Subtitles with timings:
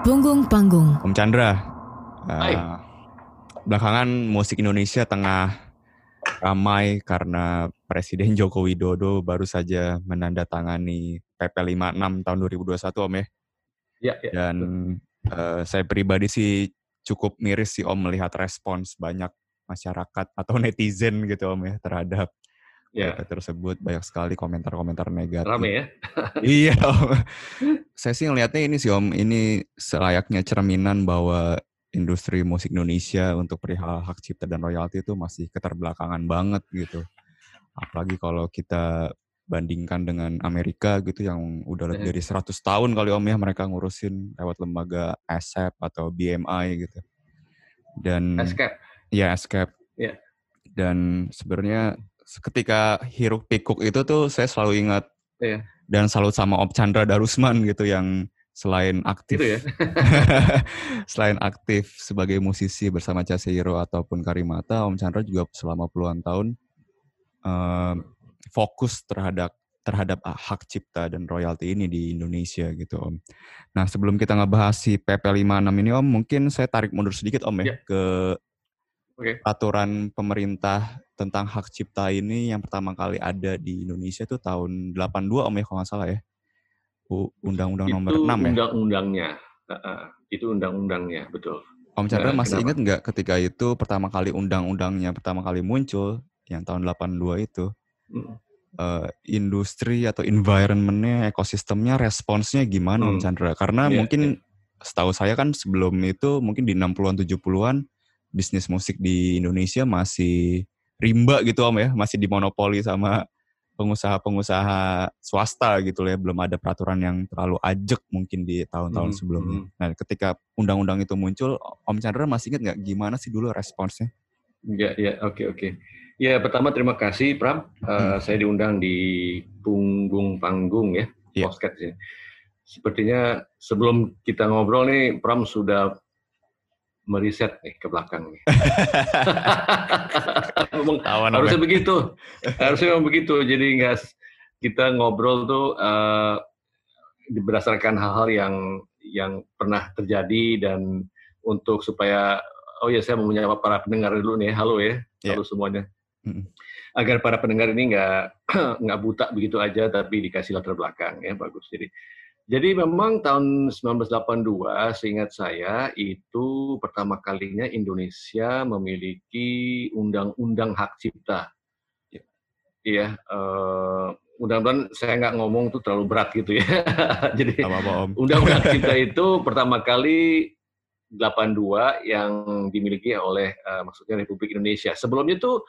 [0.00, 0.98] Punggung panggung.
[1.04, 1.54] Om Chandra,
[2.26, 2.56] Hai.
[2.56, 2.80] uh,
[3.68, 5.70] belakangan musik Indonesia tengah
[6.40, 13.24] ramai karena Presiden Joko Widodo baru saja menandatangani PP 56 tahun 2021 Om ya.
[14.00, 14.32] Ya, ya.
[14.32, 14.56] Dan
[15.28, 16.72] eh, saya pribadi sih
[17.04, 19.28] cukup miris sih Om melihat respons banyak
[19.70, 22.28] masyarakat atau netizen gitu Om ya terhadap
[22.90, 23.14] ya.
[23.14, 23.76] PP tersebut.
[23.78, 25.46] Banyak sekali komentar-komentar negatif.
[25.46, 25.84] Rame ya.
[26.66, 27.14] iya Om.
[27.94, 31.54] Saya sih ngelihatnya ini sih Om, ini selayaknya cerminan bahwa
[31.90, 37.02] industri musik Indonesia untuk perihal hak cipta dan royalti itu masih keterbelakangan banget gitu.
[37.74, 39.10] Apalagi kalau kita
[39.50, 42.08] bandingkan dengan Amerika gitu yang udah lebih Eh.
[42.14, 47.02] dari 100 tahun kali Om ya mereka ngurusin lewat lembaga ASAP atau BMI gitu.
[47.98, 48.78] Dan Escape.
[49.10, 49.70] Ya ASCAP.
[49.98, 50.16] Iya.
[50.70, 51.98] Dan sebenarnya
[52.46, 55.04] ketika hiruk pikuk itu tuh saya selalu ingat
[55.42, 55.64] Iya.
[55.90, 59.60] dan salut sama Om Chandra Darusman gitu yang selain aktif Gitu ya.
[61.10, 66.54] selain aktif sebagai musisi bersama Casero ataupun Karimata, Om Chandra juga selama puluhan tahun
[67.42, 67.94] eh,
[68.52, 73.16] fokus terhadap terhadap hak cipta dan royalti ini di Indonesia gitu Om.
[73.72, 77.64] Nah sebelum kita ngebahas si PP 56 ini Om, mungkin saya tarik mundur sedikit Om
[77.64, 77.76] ya, Ya.
[77.88, 78.02] ke
[79.20, 79.36] Oke.
[79.44, 85.44] aturan pemerintah tentang hak cipta ini yang pertama kali ada di Indonesia itu tahun 82
[85.44, 86.20] Om ya kalau nggak salah ya.
[87.44, 88.50] Undang-Undang nomor itu 6 ya.
[88.54, 89.28] undang-undangnya.
[89.70, 90.00] Heeh,
[90.32, 91.60] itu undang-undangnya, betul.
[91.92, 92.64] Om Chandra Nah, masih kenapa?
[92.64, 97.66] ingat nggak ketika itu pertama kali undang-undangnya pertama kali muncul yang tahun 82 itu
[98.10, 98.34] Mm.
[98.78, 103.22] eh, industri atau environmentnya ekosistemnya responsnya gimana Om Hmm.
[103.22, 103.50] Chandra?
[103.58, 104.20] Karena Iya, mungkin
[104.80, 107.84] setahu saya kan sebelum itu mungkin di 60-an 70-an
[108.30, 110.64] bisnis musik di Indonesia masih
[111.02, 113.26] rimba gitu Om ya, masih dimonopoli sama
[113.74, 119.58] pengusaha-pengusaha swasta gitu ya, belum ada peraturan yang terlalu ajak mungkin di tahun-tahun Hmm, sebelumnya.
[119.64, 119.68] hmm.
[119.80, 121.56] Nah, ketika undang-undang itu muncul,
[121.88, 124.12] Om Chandra masih ingat nggak gimana sih dulu responsnya?
[124.68, 125.68] Ya, ya, oke, oke.
[126.20, 127.72] Ya, pertama terima kasih Pram.
[127.80, 128.20] Hmm.
[128.20, 131.48] Saya diundang di punggung panggung ya, Iya.
[131.48, 131.96] podcast ini.
[132.60, 135.96] Sepertinya sebelum kita ngobrol nih, Pram sudah
[137.10, 138.42] meriset nih ke belakang nih.
[141.02, 142.14] Tawan harusnya begitu,
[142.56, 143.34] harusnya memang begitu.
[143.42, 143.96] Jadi nggak
[144.62, 146.36] kita ngobrol tuh eh,
[147.34, 148.54] berdasarkan hal-hal yang
[149.02, 151.02] yang pernah terjadi dan
[151.42, 152.38] untuk supaya
[152.80, 155.34] oh ya saya mau menyapa para pendengar dulu nih, halo ya, Ya.
[155.34, 155.90] halo semuanya.
[156.94, 158.22] Agar para pendengar ini nggak
[158.86, 161.66] nggak buta begitu aja, tapi dikasih latar belakang ya bagus.
[161.68, 161.90] Jadi
[162.50, 171.46] jadi memang tahun 1982, seingat saya itu pertama kalinya Indonesia memiliki undang-undang hak cipta.
[172.10, 172.22] Ya.
[172.82, 174.06] Iya, eh,
[174.42, 176.66] mudah-mudahan saya nggak ngomong tuh terlalu berat gitu ya.
[177.38, 177.62] Jadi.
[178.18, 180.50] Undang-undang Cipta itu pertama kali
[181.14, 182.30] 82 yang
[182.74, 184.90] dimiliki oleh eh, maksudnya Republik Indonesia.
[184.98, 185.62] Sebelumnya tuh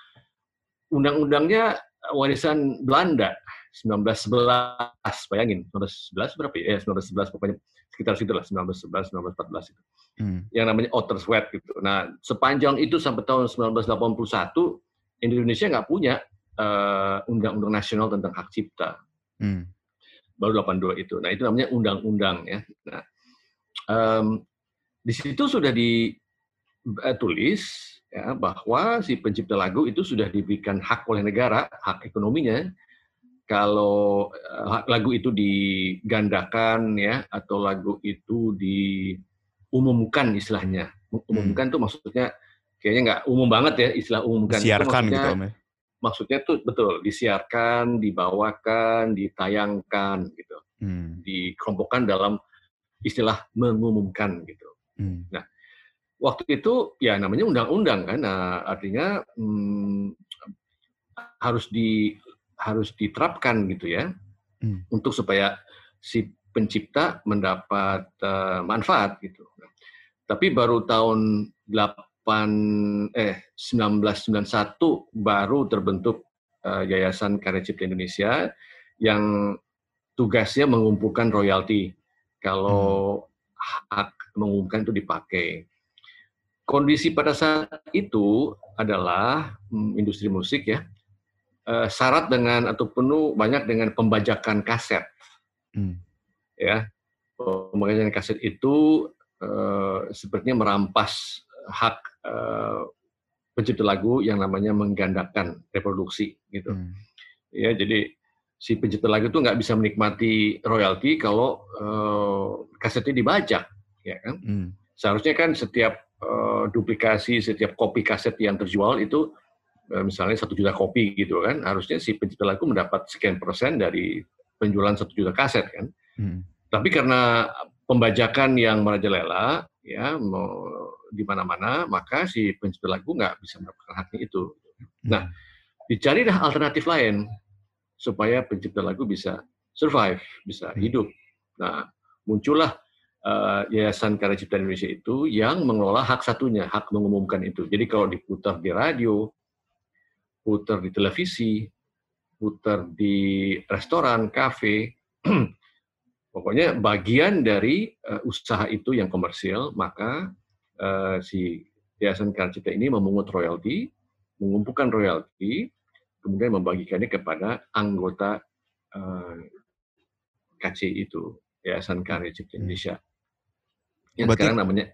[0.90, 1.78] undang-undangnya
[2.18, 3.38] warisan Belanda
[3.72, 6.76] 1911 bayangin 1911 berapa ya?
[6.76, 7.56] Eh, 1911 pokoknya
[7.92, 9.82] sekitar situ lah 1911 1914 itu.
[10.20, 10.40] Hmm.
[10.52, 11.74] Yang namanya Otterswet gitu.
[11.80, 14.84] Nah, sepanjang itu sampai tahun 1981
[15.24, 16.20] Indonesia nggak punya
[16.60, 19.00] eh, undang-undang nasional tentang hak cipta
[19.42, 19.66] Hmm.
[20.38, 21.18] baru 82 itu.
[21.18, 22.62] Nah, itu namanya undang-undang ya.
[22.86, 23.02] Nah,
[23.90, 24.46] em,
[25.02, 27.62] di situ sudah ditulis
[28.14, 32.70] ya bahwa si pencipta lagu itu sudah diberikan hak oleh negara, hak ekonominya.
[33.52, 40.88] Kalau eh, lagu itu digandakan ya atau lagu itu diumumkan istilahnya.
[41.12, 42.32] Umumkan tuh maksudnya
[42.80, 44.64] kayaknya nggak umum banget ya istilah umumkan.
[44.64, 45.52] Siarkan gitu maksudnya- Om ya.
[46.02, 51.20] maksudnya tuh betul disiarkan, dibawakan, ditayangkan gitu, Hmm.
[51.22, 52.40] dikelompokkan dalam
[53.04, 54.66] istilah mengumumkan gitu.
[54.98, 55.28] Hmm.
[56.22, 60.14] Waktu itu ya namanya undang-undang kan, nah, artinya hmm,
[61.42, 62.14] harus di
[62.62, 64.14] harus diterapkan gitu ya,
[64.62, 64.86] Hmm.
[64.94, 65.58] untuk supaya
[65.98, 69.42] si pencipta mendapat eh, manfaat gitu.
[70.30, 76.30] Tapi baru tahun 8 eh 1991 baru terbentuk
[76.62, 78.54] eh, Yayasan Karya Cipta Indonesia
[79.02, 79.58] yang
[80.14, 81.90] tugasnya mengumpulkan royalti
[82.38, 83.26] kalau
[83.90, 85.48] hak mengumumkan itu dipakai.
[86.70, 90.86] Kondisi pada saat itu adalah hmm, industri musik ya
[91.68, 95.06] eh, syarat dengan atau penuh banyak dengan pembajakan kaset
[95.72, 96.04] Hmm.
[96.60, 96.92] ya
[97.40, 99.08] pembajakan kaset itu
[99.40, 101.98] eh, sepertinya merampas hak
[102.28, 102.84] eh,
[103.56, 103.84] pencipta.
[103.88, 106.76] lagu yang namanya menggandakan reproduksi gitu.
[106.76, 106.96] Hmm.
[107.52, 108.12] Ya, jadi
[108.62, 113.66] si pencipta lagu itu nggak bisa menikmati royalti kalau uh, kasetnya dibajak,
[114.06, 114.36] ya kan?
[114.40, 114.68] Hmm.
[114.96, 119.51] Seharusnya kan setiap uh, duplikasi, setiap kopi kaset yang terjual itu uh,
[120.04, 124.24] misalnya satu juta kopi gitu kan, harusnya si pencipta lagu mendapat sekian persen dari
[124.56, 125.86] penjualan satu juta kaset kan.
[126.16, 126.48] Hmm.
[126.72, 127.52] Tapi karena
[127.84, 130.72] pembajakan yang merajalela, ya mau
[131.12, 134.44] di mana-mana, maka si pencipta lagu nggak bisa mendapatkan haknya itu.
[135.12, 135.28] Nah,
[135.92, 137.28] dicarilah alternatif lain
[138.00, 139.44] supaya pencipta lagu bisa
[139.76, 141.12] survive, bisa hidup.
[141.60, 141.92] Nah,
[142.24, 142.80] muncullah
[143.28, 147.68] uh, Yayasan Karya Cipta Indonesia itu yang mengelola hak satunya, hak mengumumkan itu.
[147.68, 149.28] Jadi kalau diputar di radio,
[150.42, 151.64] putar di televisi,
[152.36, 154.98] putar di restoran, kafe,
[156.34, 160.34] pokoknya bagian dari uh, usaha itu yang komersial, maka
[160.82, 161.62] uh, si
[162.02, 163.86] Yayasan Karya Cipta ini memungut royalti,
[164.42, 165.70] mengumpulkan royalti,
[166.18, 168.42] kemudian membagikannya kepada anggota
[168.98, 169.38] uh,
[170.58, 172.98] KC itu, Yayasan Karya Cipta Indonesia.
[174.18, 174.86] Yang Berarti- sekarang namanya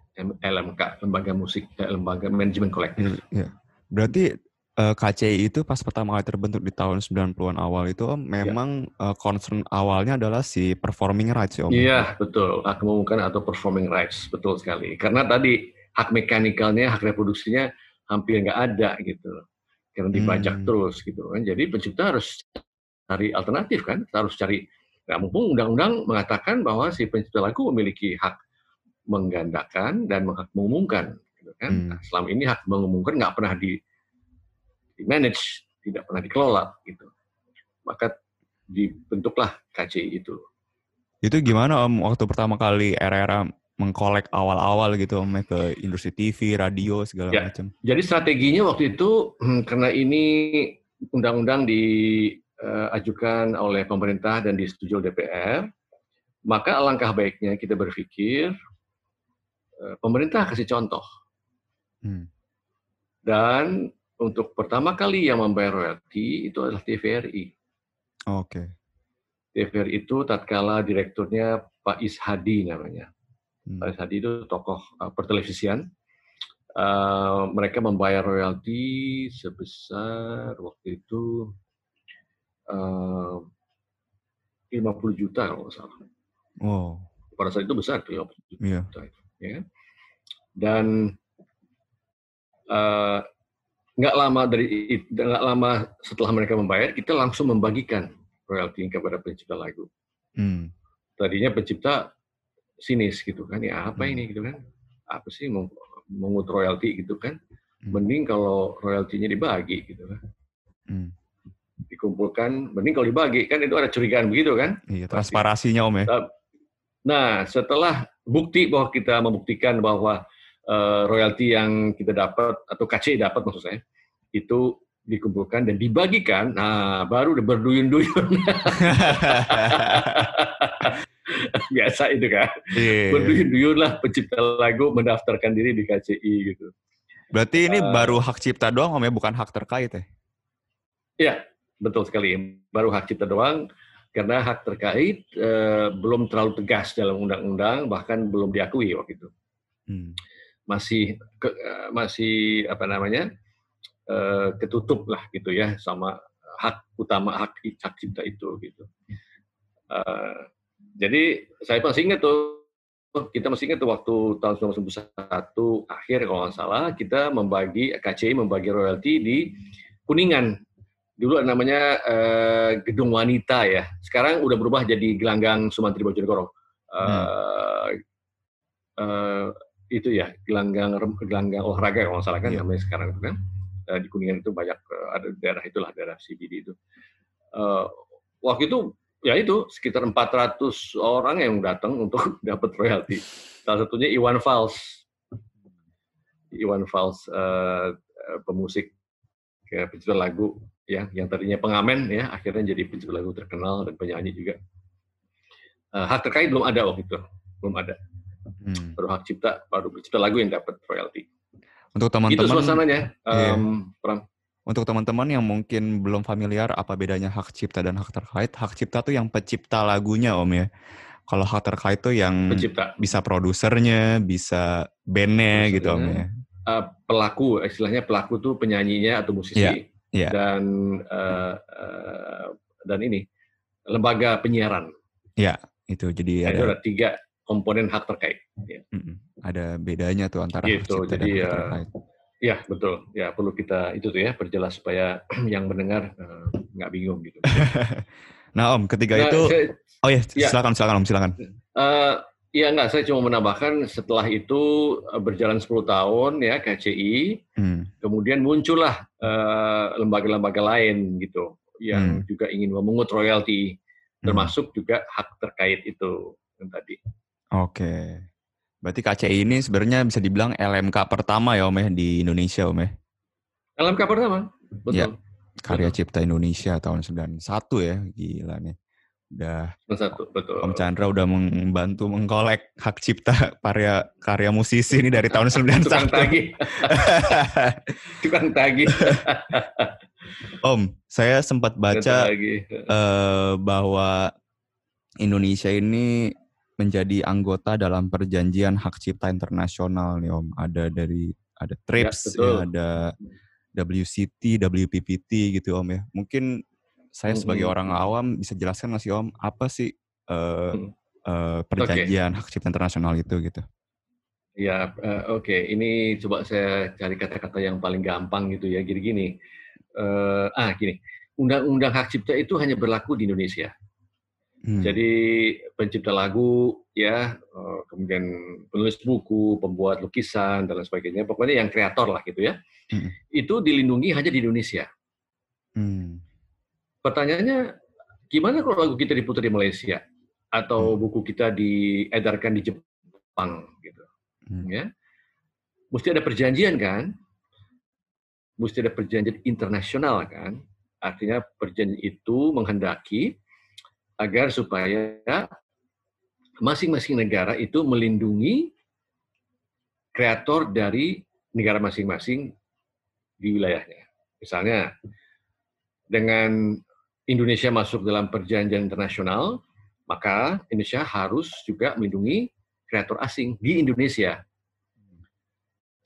[0.44, 3.18] LMK, Lembaga Musik, eh, Lembaga Manajemen Kolektif.
[3.32, 3.50] Ya.
[3.88, 4.36] Berarti
[4.78, 9.16] eh, KCI itu pas pertama kali terbentuk di tahun 90-an awal itu Om, memang eh,
[9.18, 11.74] concern awalnya adalah si performing rights ya Om.
[11.74, 12.62] Iya, betul.
[12.62, 14.94] Hak mengumumkan atau performing rights, betul sekali.
[14.96, 17.74] Karena tadi hak mekanikalnya, hak reproduksinya
[18.08, 19.34] hampir nggak ada gitu.
[19.98, 20.66] Karena dibajak Hmm.
[20.70, 21.42] terus gitu kan.
[21.42, 22.46] Jadi pencipta harus
[23.10, 24.62] cari alternatif kan, harus cari.
[25.08, 28.38] Nah, mumpung undang-undang mengatakan bahwa si pencipta lagu memiliki hak
[29.08, 31.72] menggandakan dan hak mengumumkan, gitu kan.
[31.72, 31.88] Hmm.
[31.96, 33.80] Nah, selama ini hak mengumumkan nggak pernah di,
[34.98, 37.06] di manage, tidak pernah dikelola gitu.
[37.86, 38.12] Maka
[38.68, 40.36] dibentuklah KCI itu.
[41.24, 43.48] Itu gimana Om waktu pertama kali era-era
[43.78, 47.46] mengkolek awal-awal gitu Om ya, ke industri TV, radio segala Ya.
[47.48, 47.70] macam.
[47.86, 50.24] Jadi strateginya waktu itu hmm, karena ini
[51.14, 55.70] undang-undang diajukan oleh pemerintah dan disetujui DPR,
[56.44, 58.50] maka alangkah baiknya kita berpikir
[59.78, 61.06] eh, pemerintah kasih contoh
[61.98, 62.30] Hmm.
[63.26, 67.54] dan untuk pertama kali yang membayar royalti itu adalah TVRI.
[68.34, 68.64] Oke.
[69.54, 73.14] TVRI itu tatkala direkturnya Pak Is Hadi namanya.
[73.66, 73.82] Hmm.
[73.82, 75.86] Pak Is Hadi itu tokoh uh, pertelevisian.
[76.78, 81.50] Uh, mereka membayar royalti sebesar waktu itu
[82.70, 83.42] uh,
[84.70, 85.98] 50 juta kalau nggak salah.
[86.62, 87.02] Wow.
[87.38, 88.62] Pada saat itu besar tuh 50 juta.
[88.62, 88.82] Iya.
[88.86, 89.00] itu,
[89.42, 89.62] ya?
[90.54, 90.86] Dan
[92.70, 93.22] uh,
[93.98, 94.66] nggak lama dari
[95.10, 98.14] nggak lama setelah mereka membayar, kita langsung membagikan
[98.46, 99.90] royalti kepada pencipta lagu.
[100.38, 100.70] Hmm.
[101.18, 102.14] tadinya pencipta
[102.78, 104.14] sinis gitu kan ya apa Hmm.
[104.14, 104.62] ini gitu kan
[105.10, 105.74] apa sih meng-
[106.06, 107.42] mengut royalti gitu kan
[107.82, 107.90] Hmm.
[107.98, 110.22] mending kalau royaltinya dibagi gitu kan
[110.86, 111.10] Hmm.
[111.90, 116.06] dikumpulkan mending kalau dibagi kan itu ada curigaan begitu kan Iya, transparasinya Om ya.
[117.02, 120.22] nah setelah bukti bahwa kita membuktikan bahwa
[120.68, 123.80] eh, royalti yang kita dapat atau KC dapat maksud saya
[124.30, 124.76] itu
[125.08, 128.28] dikumpulkan dan dibagikan nah baru berduyun-duyun
[131.76, 133.12] biasa itu kan Iya.
[133.16, 136.72] berduyun-duyun lah pencipta lagu mendaftarkan diri di KCI gitu.
[137.28, 140.04] Berarti ini Eh, baru hak cipta doang Om ya, bukan hak terkait ya?
[141.18, 141.34] Iya,
[141.76, 142.62] betul sekali.
[142.72, 143.68] Baru hak cipta doang
[144.16, 149.28] karena hak terkait eh, belum terlalu tegas dalam undang-undang bahkan belum diakui waktu itu.
[149.88, 150.12] Hmm.
[150.68, 152.36] Masih ke- eh, masih
[152.68, 153.32] apa namanya?
[154.08, 156.16] eh, ketutup lah gitu ya sama
[156.64, 158.88] hak utama hak hak cipta itu gitu.
[159.92, 160.40] Eh,
[160.96, 162.64] jadi saya masih ingat tuh
[163.36, 168.70] kita masih ingat tuh waktu tahun 1991 akhir kalau nggak salah kita membagi KCI membagi
[168.72, 169.38] royalti di
[170.08, 170.56] Kuningan
[171.18, 176.56] dulu namanya eh, Gedung Wanita ya sekarang udah berubah jadi Gelanggang Sumantri Bojonegoro
[176.88, 177.90] Eh,
[179.04, 179.48] eh,
[179.88, 182.60] itu ya gelanggang gelanggang olahraga kalau nggak salah kan Iya.
[182.64, 183.36] namanya sekarang itu kan
[183.88, 186.74] Eh, di Kuningan itu banyak eh, ada daerah itulah daerah CBD itu
[187.56, 187.86] Eh,
[188.44, 188.92] waktu itu
[189.24, 190.60] ya itu sekitar 400
[191.00, 193.18] orang yang datang untuk dapat royalti.
[193.64, 194.76] Salah satunya Iwan Fals.
[196.52, 197.28] Iwan Fals
[198.44, 198.92] pemusik
[199.68, 204.32] kayak pencipta lagu ya yang tadinya pengamen ya akhirnya jadi pencipta lagu terkenal dan penyanyi
[204.36, 204.56] juga.
[205.96, 207.18] Eh, hak terkait belum ada waktu itu,
[207.64, 207.96] belum ada.
[208.50, 208.96] Hmm.
[208.96, 211.28] Baru hak cipta, baru pencipta lagu yang dapat royalti.
[211.96, 213.00] Untuk Itu teman-teman suasananya.
[213.26, 213.54] Iya.
[213.58, 214.20] Em, Pram.
[214.68, 219.00] untuk teman-teman yang mungkin belum familiar apa bedanya hak cipta dan hak terkait, hak cipta
[219.00, 220.68] tuh yang pencipta lagunya Om ya.
[221.24, 222.92] Kalau hak terkait tuh yang pencipta.
[223.00, 226.26] bisa produsernya, bisa bandnya gitu Om ya.
[226.68, 230.30] uh, pelaku, istilahnya pelaku tuh penyanyinya atau musisi Iya, iya.
[230.36, 230.64] dan
[231.08, 232.48] uh, uh,
[232.84, 233.24] dan ini
[233.88, 234.92] lembaga penyiaran.
[235.88, 237.10] Itu jadi Nah, itu ada ada tiga
[237.48, 238.44] komponen hak terkait.
[238.68, 238.84] Ya,
[239.42, 241.88] ada bedanya tuh antara hak Gitu, cipta jadi dan hak ya, terkait.
[242.38, 242.94] ya betul.
[243.16, 245.24] Ya perlu kita itu tuh ya perjelas supaya
[245.54, 247.40] yang mendengar uh, nggak bingung gitu.
[248.58, 249.70] Nah, Om, ketiga Nah, itu saya-
[250.02, 250.48] oh ya, ya.
[250.50, 251.32] silakan silakan Om, silakan.
[251.78, 252.14] Eh,
[252.58, 254.62] ya enggak, saya cuma menambahkan setelah itu
[255.14, 257.86] eh, berjalan 10 tahun ya KCI, Hmm.
[258.02, 262.26] kemudian muncullah eh, lembaga-lembaga lain gitu yang Hmm.
[262.26, 264.26] juga ingin memungut royalti, Hmm.
[264.26, 266.98] termasuk juga hak terkait itu yang tadi.
[267.54, 268.24] Oke.
[268.78, 272.90] Berarti KCI ini sebenarnya bisa dibilang LMK pertama ya Om ya di Indonesia Om ya.
[273.78, 274.38] LMK pertama,
[274.94, 275.06] Ya.
[275.10, 275.12] betul.
[275.58, 275.98] Karya Betul.
[275.98, 277.42] Cipta Indonesia tahun 91
[277.82, 277.96] ya.
[278.14, 278.76] Gila nih.
[279.28, 280.64] Udah satu, betul.
[280.64, 286.16] Om Chandra udah membantu mengkolek hak cipta karya karya musisi ini dari tahun Tukang 91.
[286.16, 286.46] tagih,
[288.24, 288.88] tukang tagih,
[290.64, 294.32] Om, saya sempat tukang baca eh, bahwa
[295.20, 296.32] Indonesia ini
[296.78, 300.54] menjadi anggota dalam perjanjian hak cipta internasional nih Om.
[300.54, 302.46] Ada dari ada TRIPS, betul.
[302.46, 302.88] ya, ada
[303.74, 306.02] WCT, WPPT gitu Om ya.
[306.14, 306.62] Mungkin
[307.10, 307.74] saya sebagai Mhm.
[307.74, 309.90] orang awam bisa jelaskan nggak sih Om apa sih
[310.30, 310.94] Mhm.
[311.28, 313.60] eh, perjanjian hak cipta internasional itu gitu?
[314.56, 315.54] Ya, eh, oke.
[315.54, 318.80] Ini coba saya cari kata-kata yang paling gampang gitu ya.
[318.82, 319.28] Gini gini.
[319.98, 320.98] Eh, ah, gini.
[321.38, 323.70] Undang-undang hak cipta itu hanya berlaku di Indonesia.
[324.68, 324.84] Hmm.
[324.84, 325.12] Jadi
[325.80, 328.24] pencipta lagu, ya, eh, kemudian
[328.68, 331.24] penulis buku, pembuat lukisan dan lain sebagainya.
[331.24, 332.60] Pokoknya yang kreator lah gitu ya.
[332.92, 333.08] Mm-mm.
[333.32, 334.92] Itu dilindungi hanya di Indonesia.
[335.72, 336.20] Hmm.
[337.00, 337.80] Pertanyaannya,
[338.28, 340.04] gimana kalau lagu kita diputar di Malaysia
[340.52, 341.00] atau Hmm.
[341.00, 344.04] buku kita diedarkan di Jepang gitu?
[344.48, 344.64] Hmm.
[344.72, 344.88] ya
[345.92, 347.12] mesti ada perjanjian kan
[348.56, 350.64] mesti ada perjanjian internasional kan
[351.04, 353.36] artinya perjanjian itu menghendaki
[354.18, 355.22] agar supaya
[356.58, 358.74] masing-masing negara itu melindungi
[360.14, 361.22] kreator dari
[361.54, 362.50] negara masing-masing
[363.38, 364.10] di wilayahnya
[364.42, 364.94] misalnya
[366.10, 366.74] dengan
[367.30, 369.62] Indonesia masuk dalam perjanjian internasional
[370.08, 372.48] maka Indonesia harus juga melindungi
[372.88, 374.40] kreator asing di Indonesia.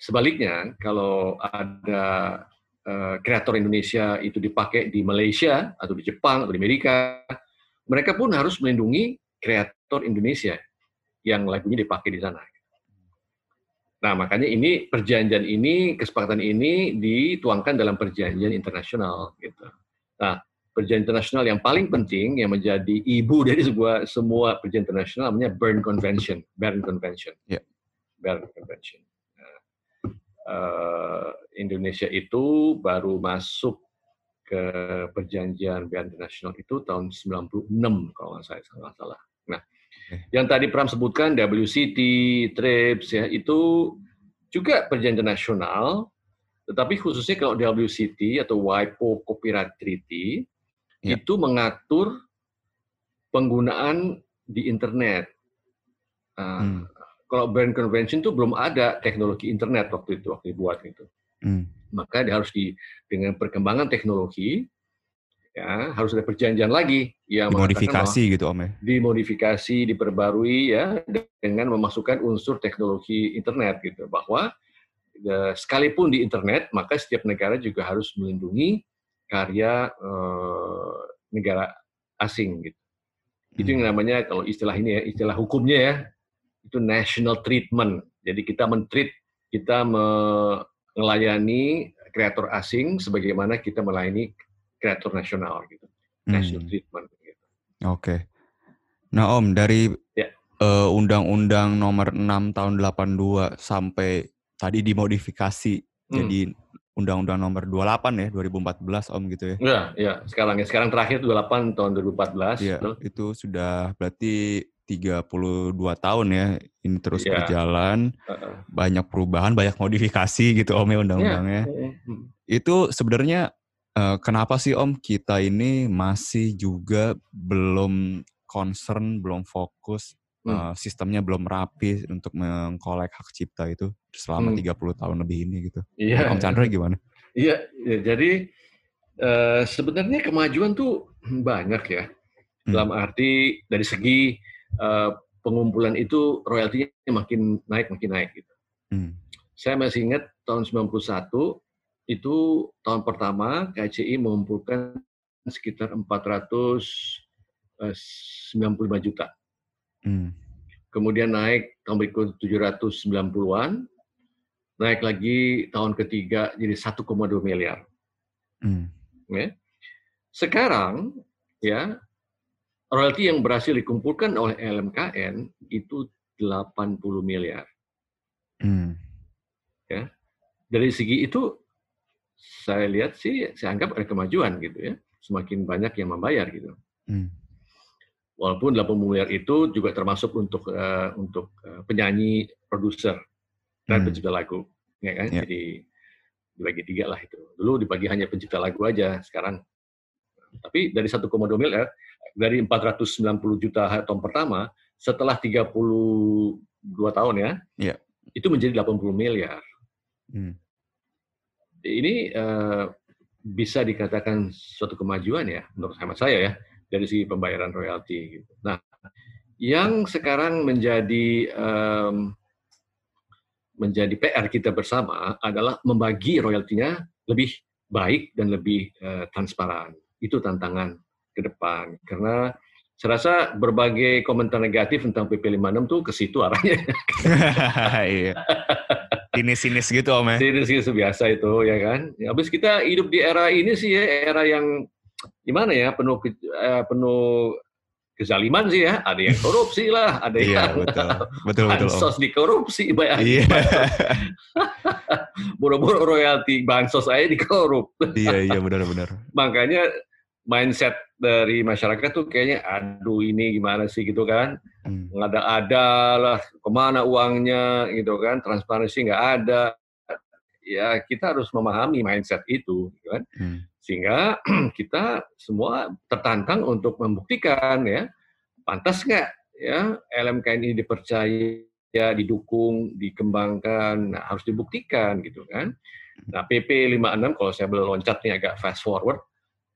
[0.01, 2.05] Sebaliknya, kalau ada
[2.81, 7.21] eh, kreator Indonesia itu dipakai di Malaysia atau di Jepang atau di Amerika,
[7.89, 10.57] mereka pun harus melindungi kreator Indonesia
[11.25, 12.41] yang lagunya dipakai di sana.
[14.01, 19.37] Nah, makanya ini perjanjian ini, kesepakatan ini dituangkan dalam perjanjian internasional.
[19.37, 19.61] Gitu.
[20.17, 20.41] Nah,
[20.73, 25.85] perjanjian internasional yang paling penting yang menjadi ibu dari sebuah semua perjanjian internasional namanya Bern
[25.85, 27.61] Convention, Bern Convention, Ya.
[28.17, 29.05] Bern Convention.
[29.37, 29.57] Nah,
[30.49, 31.29] eh,
[31.61, 33.77] Indonesia itu baru masuk
[34.51, 34.63] ke
[35.15, 37.71] perjanjian Bern Internasional itu tahun 96
[38.11, 39.19] kalau nggak saya nggak salah.
[39.47, 39.61] Nah,
[40.35, 41.99] yang tadi Pram sebutkan WCT,
[42.51, 43.59] TRIPS ya itu
[44.51, 46.11] juga perjanjian internasional,
[46.67, 50.43] tetapi khususnya kalau WCT atau WIPO Copyright Treaty
[51.01, 51.17] Ya.
[51.17, 52.13] itu mengatur
[53.33, 55.33] penggunaan di internet.
[56.37, 56.85] Nah, Hmm.
[57.25, 61.07] Kalau Bern Convention itu belum ada teknologi internet waktu itu waktu dibuat gitu.
[61.39, 61.63] Hmm.
[61.91, 62.73] Maka dia harus di
[63.11, 64.65] dengan perkembangan teknologi
[65.51, 68.69] ya harus ada perjanjian lagi bahwa Dimodifikasi gitu Om ya.
[68.79, 71.03] dimodifikasi, diperbarui ya
[71.43, 74.55] dengan memasukkan unsur teknologi internet gitu bahwa
[75.19, 78.79] eh, sekalipun di internet maka setiap negara juga harus melindungi
[79.27, 80.99] karya eh,
[81.35, 81.67] negara
[82.15, 82.79] asing gitu.
[83.59, 83.91] Itu yang Hmm.
[83.91, 85.93] namanya kalau istilah ini ya, istilah hukumnya ya
[86.63, 88.05] itu national treatment.
[88.23, 89.11] Jadi kita mentreat,
[89.51, 89.83] kita
[90.93, 94.35] melayani kreator asing sebagaimana kita melayani
[94.77, 95.87] kreator nasional gitu.
[96.27, 96.69] National Hmm.
[96.69, 97.43] treatment gitu.
[97.87, 98.15] Oke.
[99.11, 100.27] Nah Om, dari Ya.
[100.61, 105.73] eh, Undang-Undang Nomor 6 Tahun 82 sampai tadi dimodifikasi
[106.11, 106.15] Hmm.
[106.17, 106.39] jadi
[106.91, 109.57] Undang-Undang Nomor 28 ya 2014 Om gitu ya.
[109.57, 110.13] Ya, ya.
[110.27, 112.59] Sekarang ya, sekarang terakhir 28 tahun 2014.
[112.59, 114.59] Iya, itu sudah berarti
[114.91, 116.47] 32 tahun ya
[116.83, 117.31] ini terus Iya.
[117.39, 118.53] berjalan, Heeh.
[118.67, 121.63] banyak perubahan, banyak modifikasi gitu Om ya undang-undangnya.
[121.65, 122.21] Mm, mm.
[122.45, 123.55] Itu sebenarnya
[123.91, 130.71] eh, kenapa sih Om kita ini masih juga belum concern, belum fokus, Hmm.
[130.71, 134.57] eh, sistemnya belum rapi untuk mengkolek hak cipta itu selama Hmm.
[134.57, 135.83] 30 tahun lebih ini gitu.
[135.95, 136.31] Iya.
[136.31, 136.95] Om Chandra gimana?
[137.31, 138.49] Iya, ya, jadi
[139.21, 142.03] eh, sebenarnya kemajuan tuh banyak ya.
[142.65, 142.73] Hmm.
[142.73, 144.33] Dalam arti dari segi
[144.79, 145.11] eh,
[145.41, 148.53] pengumpulan itu royaltinya makin naik makin naik gitu.
[148.93, 149.11] Hmm.
[149.57, 151.29] Saya masih ingat tahun 91
[152.09, 152.35] itu
[152.81, 154.97] tahun pertama KCI mengumpulkan
[155.49, 157.85] sekitar 495
[159.01, 159.33] juta.
[160.05, 160.33] Hmm.
[160.91, 163.87] Kemudian naik tahun berikut 790-an,
[164.81, 167.05] naik lagi tahun ketiga jadi 1,2
[167.41, 167.85] miliar.
[168.61, 168.91] Hmm.
[169.31, 169.55] Ya.
[170.35, 171.15] Sekarang
[171.63, 172.01] ya
[172.91, 177.63] royalti yang berhasil dikumpulkan oleh LMKN itu 80 miliar.
[178.59, 178.99] Hmm.
[179.87, 180.11] Ya.
[180.67, 181.55] Dari segi itu
[182.65, 184.93] saya lihat sih saya anggap ada kemajuan gitu ya.
[185.23, 186.75] Semakin banyak yang membayar gitu.
[187.07, 187.31] Hmm.
[188.35, 193.15] Walaupun 80 miliar itu juga termasuk untuk uh, untuk uh, penyanyi, produser
[193.85, 194.05] dan Hmm.
[194.09, 194.65] pencipta lagu,
[195.03, 195.27] ya kan?
[195.29, 195.45] Ya.
[195.45, 195.85] Jadi
[196.57, 197.37] dibagi tiga lah itu.
[197.57, 199.61] Dulu dibagi hanya pencipta lagu aja, sekarang.
[200.61, 201.87] Tapi dari 1,2 miliar,
[202.35, 204.69] dari 490 juta tahun pertama,
[205.01, 206.59] setelah 32
[207.11, 207.95] tahun ya, Ya.
[208.37, 209.61] itu menjadi 80 miliar.
[210.31, 210.55] Hmm.
[211.81, 212.85] Ini eh,
[213.41, 216.51] bisa dikatakan suatu kemajuan ya, menurut hemat saya ya,
[216.85, 218.37] dari segi pembayaran royalti.
[218.37, 218.51] Gitu.
[218.61, 218.77] Nah,
[219.57, 222.33] yang sekarang menjadi em,
[223.81, 227.49] menjadi PR kita bersama adalah membagi royaltinya lebih
[227.89, 229.97] baik dan lebih eh, transparan.
[230.21, 230.93] Itu tantangan
[231.31, 231.95] ke depan.
[232.03, 232.51] Karena
[232.95, 236.77] saya rasa berbagai komentar negatif tentang PP 56 tuh ke situ arahnya.
[238.05, 238.33] iya.
[239.33, 240.37] Sinis-sinis gitu om ya.
[240.37, 241.99] Itu biasa itu ya kan.
[242.15, 244.85] Ya, Habis kita hidup di era ini sih ya, era yang
[245.41, 247.57] gimana ya penuh ke- eh, penuh
[248.13, 249.01] kezaliman sih ya.
[249.01, 251.09] Ada yang korupsi lah, ada Iya yang betul.
[251.47, 251.71] Betul betul om.
[251.89, 253.43] bansos dikorupsi, Iya.
[255.57, 257.97] boro-boro royalti bansos saya dikorup.
[258.13, 259.09] iya iya benar-benar.
[259.33, 259.89] Makanya
[260.45, 264.57] mindset dari masyarakat tuh kayaknya aduh ini gimana sih gitu kan.
[264.81, 265.13] Hmm.
[265.13, 269.77] Ngada-ada lah, ke mana uangnya gitu kan, transparansi nggak ada.
[270.65, 273.23] Ya kita harus memahami mindset itu, gitu kan.
[273.37, 273.59] Hmm.
[273.81, 274.41] Sehingga
[274.77, 278.09] kita semua tertantang untuk membuktikan ya,
[278.65, 279.29] pantas nggak
[279.61, 285.77] ya LMKN ini dipercaya, didukung, dikembangkan, nah, harus dibuktikan gitu kan.
[286.29, 289.21] Nah PP 56 kalau saya boleh loncat nih agak fast forward,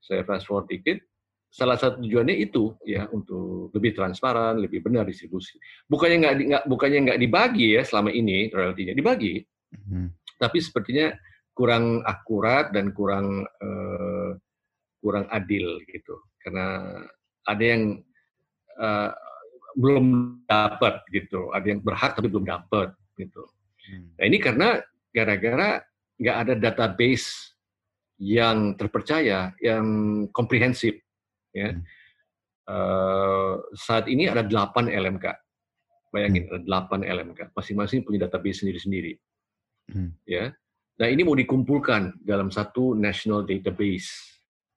[0.06, 1.02] saya fast forward dikit,
[1.50, 5.58] salah satu tujuannya itu ya untuk lebih transparan, lebih benar distribusi.
[5.90, 9.42] Bukannya nggak nggak bukannya nggak dibagi ya selama ini royaltinya dibagi,
[9.76, 10.08] Hmm.
[10.40, 11.12] tapi sepertinya
[11.52, 14.32] kurang akurat dan kurang eh,
[15.04, 16.96] kurang adil gitu karena
[17.44, 18.00] ada yang
[18.80, 19.12] eh,
[19.76, 23.44] belum dapat gitu, ada yang berhak tapi belum dapat gitu.
[23.92, 24.16] Hmm.
[24.16, 24.80] Nah ini karena
[25.12, 25.84] gara-gara
[26.16, 27.55] nggak ada database
[28.22, 29.86] yang terpercaya, yang
[30.32, 30.96] komprehensif.
[31.52, 31.76] Ya.
[31.76, 31.84] Hmm.
[32.66, 35.26] Eh, saat ini ada 8 LMK.
[36.10, 37.52] Bayangin, ada 8 LMK.
[37.52, 39.20] Masing-masing punya database sendiri-sendiri.
[39.92, 40.16] Hmm.
[40.24, 40.56] Ya.
[40.96, 44.10] Nah ini mau dikumpulkan dalam satu national database.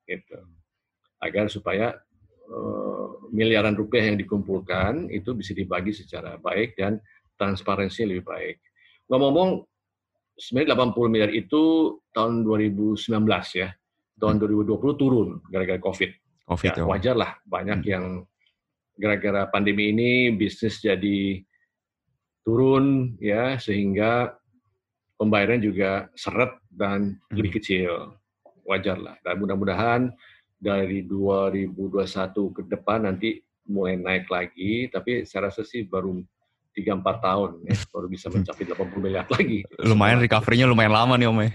[0.04, 0.38] Gitu.
[1.22, 1.94] Agar supaya
[2.48, 6.98] eh, miliaran rupiah yang dikumpulkan itu bisa dibagi secara baik dan
[7.38, 8.56] transparansinya lebih baik.
[9.08, 9.64] Ngomong-ngomong,
[10.38, 11.62] sebenarnya 80 miliar itu
[12.14, 12.94] tahun 2019
[13.58, 13.74] ya.
[14.18, 16.10] Tahun 2020 turun gara-gara COVID.
[16.48, 16.82] Covid Ya.
[16.82, 16.88] Om.
[16.88, 17.90] wajar lah banyak Hmm.
[17.90, 18.04] yang
[18.96, 21.44] gara-gara pandemi ini bisnis jadi
[22.42, 24.32] turun ya sehingga
[25.20, 27.36] pembayaran juga seret dan Hmm.
[27.36, 28.14] lebih kecil.
[28.64, 29.16] Wajar lah.
[29.24, 30.12] Dan mudah-mudahan
[30.58, 36.20] dari 2021 ke depan nanti mulai naik lagi, tapi saya rasa sih baru
[36.78, 39.66] 3-4 tahun ya, baru bisa mencapai 80 miliar lagi.
[39.82, 41.50] Lumayan recovery-nya lumayan lama nih om ya.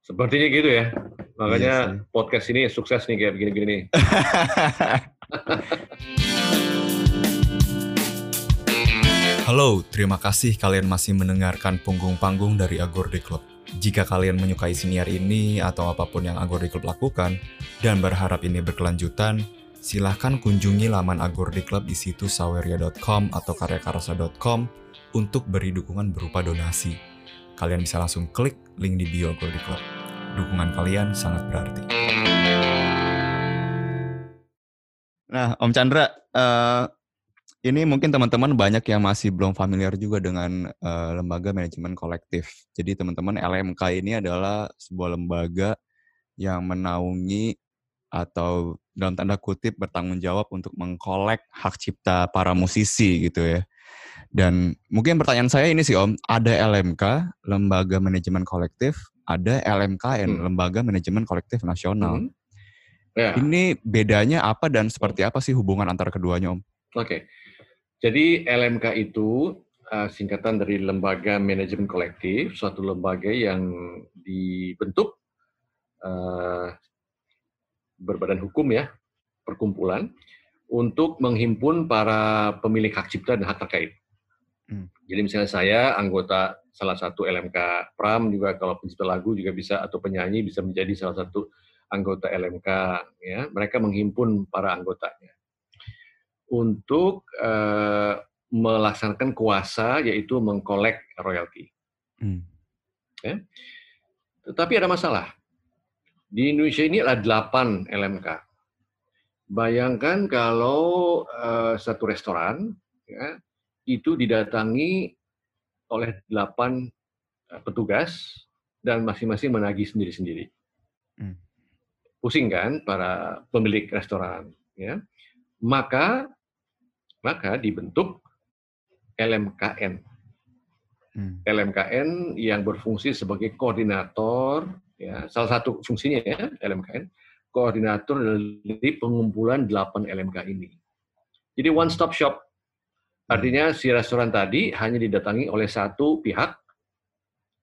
[0.00, 0.92] Sepertinya gitu ya.
[1.36, 2.08] Makanya Iya sih.
[2.08, 3.82] podcast ini sukses nih kayak begini-begini nih.
[9.44, 13.44] Halo, terima kasih kalian masih mendengarkan Punggung Panggung dari Agorde Club.
[13.76, 17.36] Jika kalian menyukai siniar ini atau apa pun yang Agorde Club lakukan,
[17.84, 19.44] dan berharap ini berkelanjutan,
[19.84, 24.64] silahkan kunjungi laman Agorde Club di situs saweria.com atau karyakarasa.com
[25.12, 26.96] untuk beri dukungan berupa donasi.
[27.60, 29.82] Kalian bisa langsung klik link di bio Agorde Club.
[30.40, 31.84] Dukungan kalian sangat berarti.
[35.28, 36.84] Nah, Om Chandra, eh,
[37.68, 42.48] ini mungkin teman-teman banyak yang masih belum familiar juga dengan eh, lembaga manajemen kolektif.
[42.72, 45.76] Jadi teman-teman LMK ini adalah sebuah lembaga
[46.40, 47.60] yang menaungi
[48.14, 53.66] atau dalam tanda kutip bertanggung jawab untuk mengkolek hak cipta para musisi gitu ya.
[54.30, 57.02] Dan mungkin pertanyaan saya ini sih Om, ada LMK,
[57.50, 60.42] Lembaga Manajemen Kolektif, ada LMKN, Hmm.
[60.46, 62.22] Lembaga Manajemen Kolektif Nasional.
[62.22, 62.30] Hmm.
[63.14, 63.34] Ya.
[63.38, 66.60] Ini bedanya apa dan seperti apa sih hubungan antara keduanya Om?
[66.98, 67.30] Oke.
[68.02, 69.54] Jadi LMK itu
[69.90, 73.70] uh, singkatan dari Lembaga Manajemen Kolektif, suatu lembaga yang
[74.18, 75.22] dibentuk
[76.02, 76.74] uh,
[77.98, 78.90] berbadan hukum ya,
[79.46, 80.10] perkumpulan,
[80.70, 83.94] untuk menghimpun para pemilik hak cipta dan hak terkait.
[84.64, 84.88] Hmm.
[85.04, 90.00] Jadi misalnya saya anggota salah satu LMK Pram juga kalau pencipta lagu juga bisa atau
[90.00, 91.52] penyanyi bisa menjadi salah satu
[91.92, 92.68] anggota LMK
[93.22, 95.30] ya mereka menghimpun para anggotanya
[96.48, 98.18] untuk uh,
[98.54, 101.70] melaksanakan kuasa yaitu mengkolek royalti.
[102.22, 102.46] Hmm.
[103.20, 103.42] Ya.
[104.46, 105.34] Tetapi ada masalah.
[106.34, 108.26] Di Indonesia ini ada delapan LMK.
[109.54, 112.74] Bayangkan kalau uh, satu restoran
[113.06, 113.38] ya,
[113.86, 115.14] itu didatangi
[115.94, 116.90] oleh delapan
[117.54, 118.34] eh, petugas
[118.82, 120.50] dan masing-masing menagih sendiri-sendiri.
[121.22, 121.38] Hmm.
[122.18, 124.98] Pusing kan para pemilik restoran, ya.
[125.62, 126.26] Maka
[127.22, 128.24] maka dibentuk
[129.14, 130.02] LMKN.
[131.14, 131.46] Hmm.
[131.46, 134.66] LMKN yang berfungsi sebagai koordinator,
[134.98, 137.04] ya salah satu fungsinya ya LMKN,
[137.50, 138.16] koordinator
[138.64, 140.70] dari pengumpulan delapan LMK ini.
[141.54, 142.44] Jadi one stop shop
[143.24, 146.60] Artinya si restoran tadi hanya didatangi oleh satu pihak